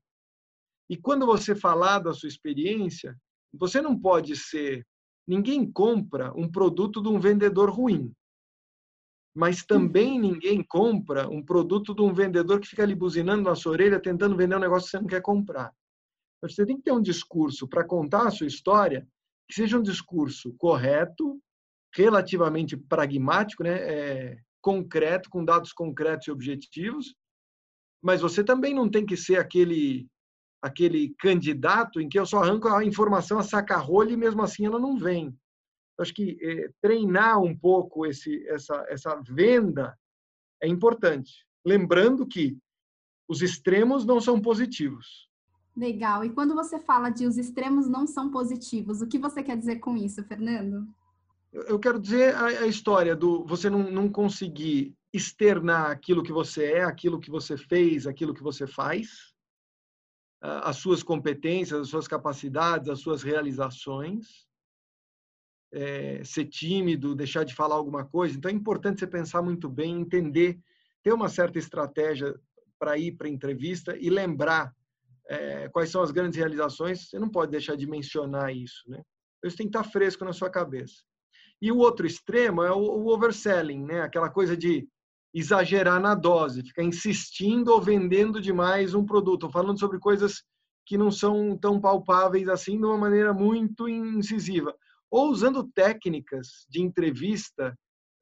E 0.90 0.96
quando 0.96 1.24
você 1.24 1.54
falar 1.54 2.00
da 2.00 2.12
sua 2.12 2.28
experiência, 2.28 3.16
você 3.52 3.80
não 3.80 3.98
pode 3.98 4.36
ser. 4.36 4.86
Ninguém 5.26 5.70
compra 5.70 6.32
um 6.36 6.50
produto 6.50 7.00
de 7.00 7.08
um 7.08 7.18
vendedor 7.18 7.70
ruim. 7.70 8.12
Mas 9.34 9.64
também 9.64 10.18
ninguém 10.18 10.62
compra 10.62 11.28
um 11.28 11.42
produto 11.42 11.94
de 11.94 12.02
um 12.02 12.12
vendedor 12.12 12.60
que 12.60 12.68
fica 12.68 12.82
ali 12.82 12.94
buzinando 12.94 13.42
na 13.42 13.54
sua 13.54 13.72
orelha, 13.72 14.00
tentando 14.00 14.36
vender 14.36 14.56
um 14.56 14.60
negócio 14.60 14.86
que 14.86 14.90
você 14.90 15.00
não 15.00 15.06
quer 15.06 15.22
comprar. 15.22 15.72
Você 16.42 16.66
tem 16.66 16.76
que 16.76 16.82
ter 16.82 16.92
um 16.92 17.00
discurso 17.00 17.66
para 17.66 17.84
contar 17.84 18.26
a 18.26 18.30
sua 18.30 18.46
história 18.46 19.08
que 19.48 19.54
seja 19.54 19.78
um 19.78 19.82
discurso 19.82 20.54
correto, 20.58 21.40
relativamente 21.94 22.76
pragmático, 22.76 23.62
né? 23.62 23.76
É, 23.76 24.38
concreto, 24.60 25.28
com 25.28 25.44
dados 25.44 25.72
concretos 25.72 26.26
e 26.26 26.30
objetivos, 26.30 27.14
mas 28.02 28.22
você 28.22 28.42
também 28.42 28.74
não 28.74 28.90
tem 28.90 29.04
que 29.04 29.16
ser 29.16 29.36
aquele 29.36 30.06
aquele 30.62 31.14
candidato 31.18 32.00
em 32.00 32.08
que 32.08 32.18
eu 32.18 32.24
só 32.24 32.42
arranco 32.42 32.68
a 32.68 32.82
informação 32.82 33.38
a 33.38 33.42
saca-rolha 33.42 34.12
e 34.12 34.16
mesmo 34.16 34.40
assim 34.40 34.64
ela 34.64 34.78
não 34.78 34.96
vem. 34.96 35.26
Eu 35.98 36.02
acho 36.02 36.14
que 36.14 36.38
é, 36.40 36.70
treinar 36.80 37.38
um 37.42 37.54
pouco 37.54 38.06
esse, 38.06 38.42
essa, 38.48 38.82
essa 38.88 39.14
venda 39.28 39.94
é 40.62 40.66
importante. 40.66 41.46
Lembrando 41.66 42.26
que 42.26 42.56
os 43.28 43.42
extremos 43.42 44.06
não 44.06 44.22
são 44.22 44.40
positivos. 44.40 45.28
Legal. 45.76 46.24
E 46.24 46.30
quando 46.30 46.54
você 46.54 46.78
fala 46.78 47.10
de 47.10 47.26
os 47.26 47.36
extremos 47.36 47.86
não 47.86 48.06
são 48.06 48.30
positivos, 48.30 49.02
o 49.02 49.06
que 49.06 49.18
você 49.18 49.42
quer 49.42 49.58
dizer 49.58 49.80
com 49.80 49.96
isso, 49.96 50.24
Fernando? 50.24 50.88
Eu 51.54 51.78
quero 51.78 52.00
dizer 52.00 52.34
a, 52.34 52.46
a 52.46 52.66
história 52.66 53.14
do 53.14 53.44
você 53.46 53.70
não, 53.70 53.90
não 53.90 54.08
conseguir 54.10 54.94
externar 55.12 55.90
aquilo 55.90 56.22
que 56.22 56.32
você 56.32 56.72
é, 56.72 56.84
aquilo 56.84 57.20
que 57.20 57.30
você 57.30 57.56
fez, 57.56 58.06
aquilo 58.06 58.34
que 58.34 58.42
você 58.42 58.66
faz, 58.66 59.32
as 60.40 60.76
suas 60.76 61.02
competências, 61.02 61.80
as 61.80 61.88
suas 61.88 62.06
capacidades, 62.06 62.88
as 62.88 63.00
suas 63.00 63.22
realizações, 63.22 64.46
é, 65.72 66.22
ser 66.22 66.46
tímido, 66.46 67.14
deixar 67.14 67.44
de 67.44 67.54
falar 67.54 67.76
alguma 67.76 68.04
coisa. 68.04 68.36
Então 68.36 68.50
é 68.50 68.54
importante 68.54 69.00
você 69.00 69.06
pensar 69.06 69.40
muito 69.40 69.68
bem, 69.68 70.00
entender, 70.00 70.58
ter 71.02 71.12
uma 71.12 71.28
certa 71.28 71.58
estratégia 71.58 72.38
para 72.78 72.98
ir 72.98 73.12
para 73.12 73.26
a 73.26 73.30
entrevista 73.30 73.96
e 73.96 74.10
lembrar 74.10 74.74
é, 75.28 75.68
quais 75.70 75.90
são 75.90 76.02
as 76.02 76.10
grandes 76.10 76.38
realizações. 76.38 77.08
Você 77.08 77.18
não 77.18 77.30
pode 77.30 77.50
deixar 77.50 77.76
de 77.76 77.86
mencionar 77.86 78.54
isso, 78.54 78.82
né? 78.88 79.02
Isso 79.42 79.56
tem 79.56 79.66
que 79.68 79.76
estar 79.76 79.90
fresco 79.90 80.24
na 80.24 80.32
sua 80.32 80.50
cabeça. 80.50 81.02
E 81.64 81.72
o 81.72 81.78
outro 81.78 82.06
extremo 82.06 82.62
é 82.62 82.70
o, 82.70 83.06
overselling, 83.06 83.86
né? 83.86 84.02
aquela 84.02 84.28
coisa 84.28 84.54
de 84.54 84.86
exagerar 85.32 85.98
na 85.98 86.14
dose, 86.14 86.62
ficar 86.62 86.82
insistindo 86.82 87.68
ou 87.72 87.80
vendendo 87.80 88.38
demais 88.38 88.92
um 88.92 89.02
produto, 89.02 89.48
falando 89.48 89.80
sobre 89.80 89.98
coisas 89.98 90.44
que 90.84 90.98
não 90.98 91.10
são 91.10 91.56
tão 91.56 91.80
palpáveis 91.80 92.50
assim 92.50 92.76
de 92.76 92.84
uma 92.84 92.98
maneira 92.98 93.32
muito 93.32 93.88
incisiva. 93.88 94.76
Ou 95.10 95.30
usando 95.30 95.66
técnicas 95.72 96.66
de 96.68 96.82
entrevista 96.82 97.74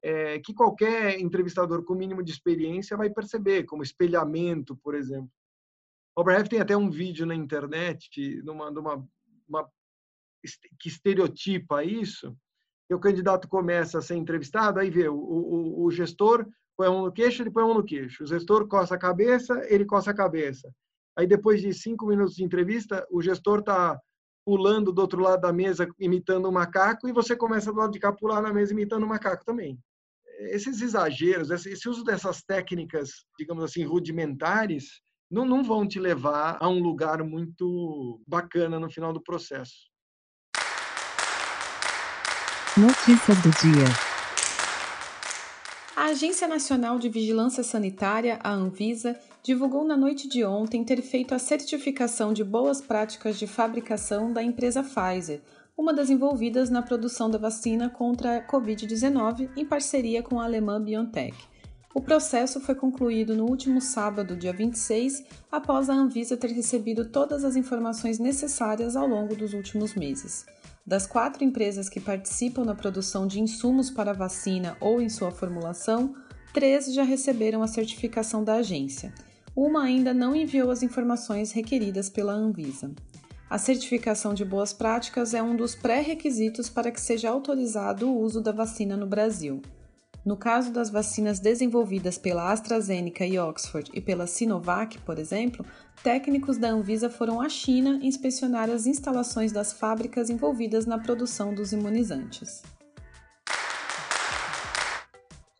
é, 0.05 0.39
que 0.39 0.55
qualquer 0.55 1.19
entrevistador 1.19 1.83
com 1.83 1.97
mínimo 1.97 2.23
de 2.23 2.31
experiência 2.31 2.97
vai 2.97 3.11
perceber, 3.11 3.65
como 3.65 3.83
espelhamento, 3.83 4.77
por 4.77 4.95
exemplo. 4.95 5.33
O 6.15 6.23
Breve 6.23 6.49
tem 6.49 6.61
até 6.61 6.77
um 6.77 6.89
vídeo 6.89 7.27
na 7.27 7.35
internet 7.35 8.09
uma, 8.47 9.69
que 10.79 10.89
estereotipa 10.89 11.83
isso, 11.83 12.37
o 12.95 13.01
candidato 13.01 13.49
começa 13.49 13.99
a 13.99 14.03
ser 14.03 14.17
entrevistado, 14.17 14.79
aí 14.79 14.91
vê 14.91 15.09
o, 15.09 15.15
o, 15.15 15.85
o 15.85 15.91
gestor 15.91 16.47
põe 16.77 16.89
mão 16.89 17.05
no 17.05 17.13
queixo, 17.13 17.43
ele 17.43 17.51
põe 17.51 17.65
mão 17.65 17.75
no 17.75 17.85
queixo. 17.85 18.25
O 18.25 18.27
gestor 18.27 18.67
coça 18.67 18.95
a 18.95 18.99
cabeça, 18.99 19.63
ele 19.69 19.85
coça 19.85 20.11
a 20.11 20.15
cabeça. 20.15 20.73
Aí 21.17 21.27
depois 21.27 21.61
de 21.61 21.73
cinco 21.73 22.07
minutos 22.07 22.35
de 22.35 22.45
entrevista, 22.45 23.07
o 23.11 23.21
gestor 23.21 23.61
está 23.61 24.01
pulando 24.45 24.93
do 24.93 25.01
outro 25.01 25.21
lado 25.21 25.41
da 25.41 25.53
mesa 25.53 25.87
imitando 25.99 26.49
um 26.49 26.53
macaco 26.53 27.09
e 27.09 27.13
você 27.13 27.37
começa 27.37 27.73
do 27.73 27.79
lado 27.79 27.93
de 27.93 28.01
cá 28.01 28.13
pular 28.13 28.43
na 28.43 28.53
mesa 28.53 28.73
imitando 28.73 29.05
um 29.05 29.09
macaco 29.09 29.45
também. 29.45 29.79
Esses 30.51 30.81
exageros, 30.81 31.51
esse 31.51 31.89
uso 31.89 32.03
dessas 32.03 32.43
técnicas, 32.43 33.25
digamos 33.39 33.63
assim, 33.63 33.85
rudimentares, 33.85 35.01
não, 35.31 35.45
não 35.45 35.63
vão 35.63 35.87
te 35.87 36.01
levar 36.01 36.59
a 36.61 36.69
um 36.69 36.83
lugar 36.83 37.23
muito 37.23 38.21
bacana 38.27 38.81
no 38.81 38.91
final 38.91 39.13
do 39.13 39.23
processo. 39.23 39.92
Notícia 42.75 43.35
do 43.35 43.51
dia. 43.61 43.85
A 45.95 46.05
Agência 46.07 46.49
Nacional 46.49 46.99
de 46.99 47.11
Vigilância 47.11 47.63
Sanitária, 47.63 48.39
a 48.43 48.51
Anvisa, 48.51 49.15
divulgou 49.43 49.85
na 49.85 49.95
noite 49.95 50.27
de 50.27 50.43
ontem 50.43 50.83
ter 50.83 51.03
feito 51.03 51.35
a 51.35 51.39
certificação 51.39 52.33
de 52.33 52.43
boas 52.43 52.81
práticas 52.81 53.39
de 53.39 53.47
fabricação 53.47 54.33
da 54.33 54.43
empresa 54.43 54.83
Pfizer, 54.83 55.43
uma 55.77 55.93
das 55.93 56.09
envolvidas 56.09 56.71
na 56.71 56.81
produção 56.81 57.31
da 57.31 57.37
vacina 57.37 57.91
contra 57.91 58.39
a 58.39 58.47
Covid-19 58.47 59.51
em 59.55 59.67
parceria 59.67 60.23
com 60.23 60.41
a 60.41 60.45
alemã 60.45 60.83
BioNTech. 60.83 61.37
O 61.93 62.01
processo 62.01 62.59
foi 62.59 62.75
concluído 62.75 63.37
no 63.37 63.45
último 63.45 63.83
sábado, 63.83 64.35
dia 64.35 64.55
26, 64.55 65.23
após 65.51 65.91
a 65.91 65.93
Anvisa 65.93 66.39
ter 66.39 66.51
recebido 66.53 67.11
todas 67.11 67.45
as 67.45 67.55
informações 67.55 68.19
necessárias 68.19 68.97
ao 68.97 69.07
longo 69.07 69.37
dos 69.37 69.53
últimos 69.53 69.95
meses. 69.95 70.47
Das 70.85 71.07
quatro 71.07 71.45
empresas 71.45 71.89
que 71.89 72.01
participam 72.01 72.65
na 72.65 72.75
produção 72.75 73.27
de 73.27 73.41
insumos 73.41 73.89
para 73.89 74.11
a 74.11 74.15
vacina 74.15 74.77
ou 74.81 75.01
em 75.01 75.09
sua 75.09 75.31
formulação, 75.31 76.15
três 76.53 76.93
já 76.93 77.05
receberam 77.05 77.63
a 77.63 77.69
certificação 77.69 78.43
da 78.43 78.55
agência. 78.55 79.15
Uma 79.55 79.85
ainda 79.85 80.13
não 80.13 80.35
enviou 80.35 80.71
as 80.71 80.83
informações 80.83 81.53
requeridas 81.53 82.11
pela 82.11 82.33
Anvisa. 82.33 82.91
A 83.49 83.59
certificação 83.59 84.35
de 84.35 84.45
boas 84.45 84.73
práticas 84.73 85.35
é 85.35 85.43
um 85.43 85.55
dos 85.55 85.75
pré-requisitos 85.75 86.69
para 86.69 86.91
que 86.91 87.01
seja 87.01 87.31
autorizado 87.31 88.09
o 88.09 88.19
uso 88.19 88.41
da 88.41 88.51
vacina 88.51 88.97
no 88.97 89.07
Brasil. 89.07 89.63
No 90.25 90.37
caso 90.37 90.71
das 90.71 90.89
vacinas 90.89 91.41
desenvolvidas 91.41 92.17
pela 92.17 92.53
AstraZeneca 92.53 93.27
e 93.27 93.37
Oxford 93.41 93.91
e 93.93 94.01
pela 94.01 94.29
Sinovac, 94.29 94.99
por 94.99 95.19
exemplo, 95.19 95.67
técnicos 96.01 96.57
da 96.57 96.71
Anvisa 96.71 97.11
foram 97.11 97.41
à 97.41 97.49
China 97.49 97.99
inspecionar 98.01 98.71
as 98.71 98.87
instalações 98.87 99.51
das 99.51 99.73
fábricas 99.73 100.31
envolvidas 100.31 100.87
na 100.87 100.97
produção 100.97 101.53
dos 101.53 101.73
imunizantes. 101.73 102.63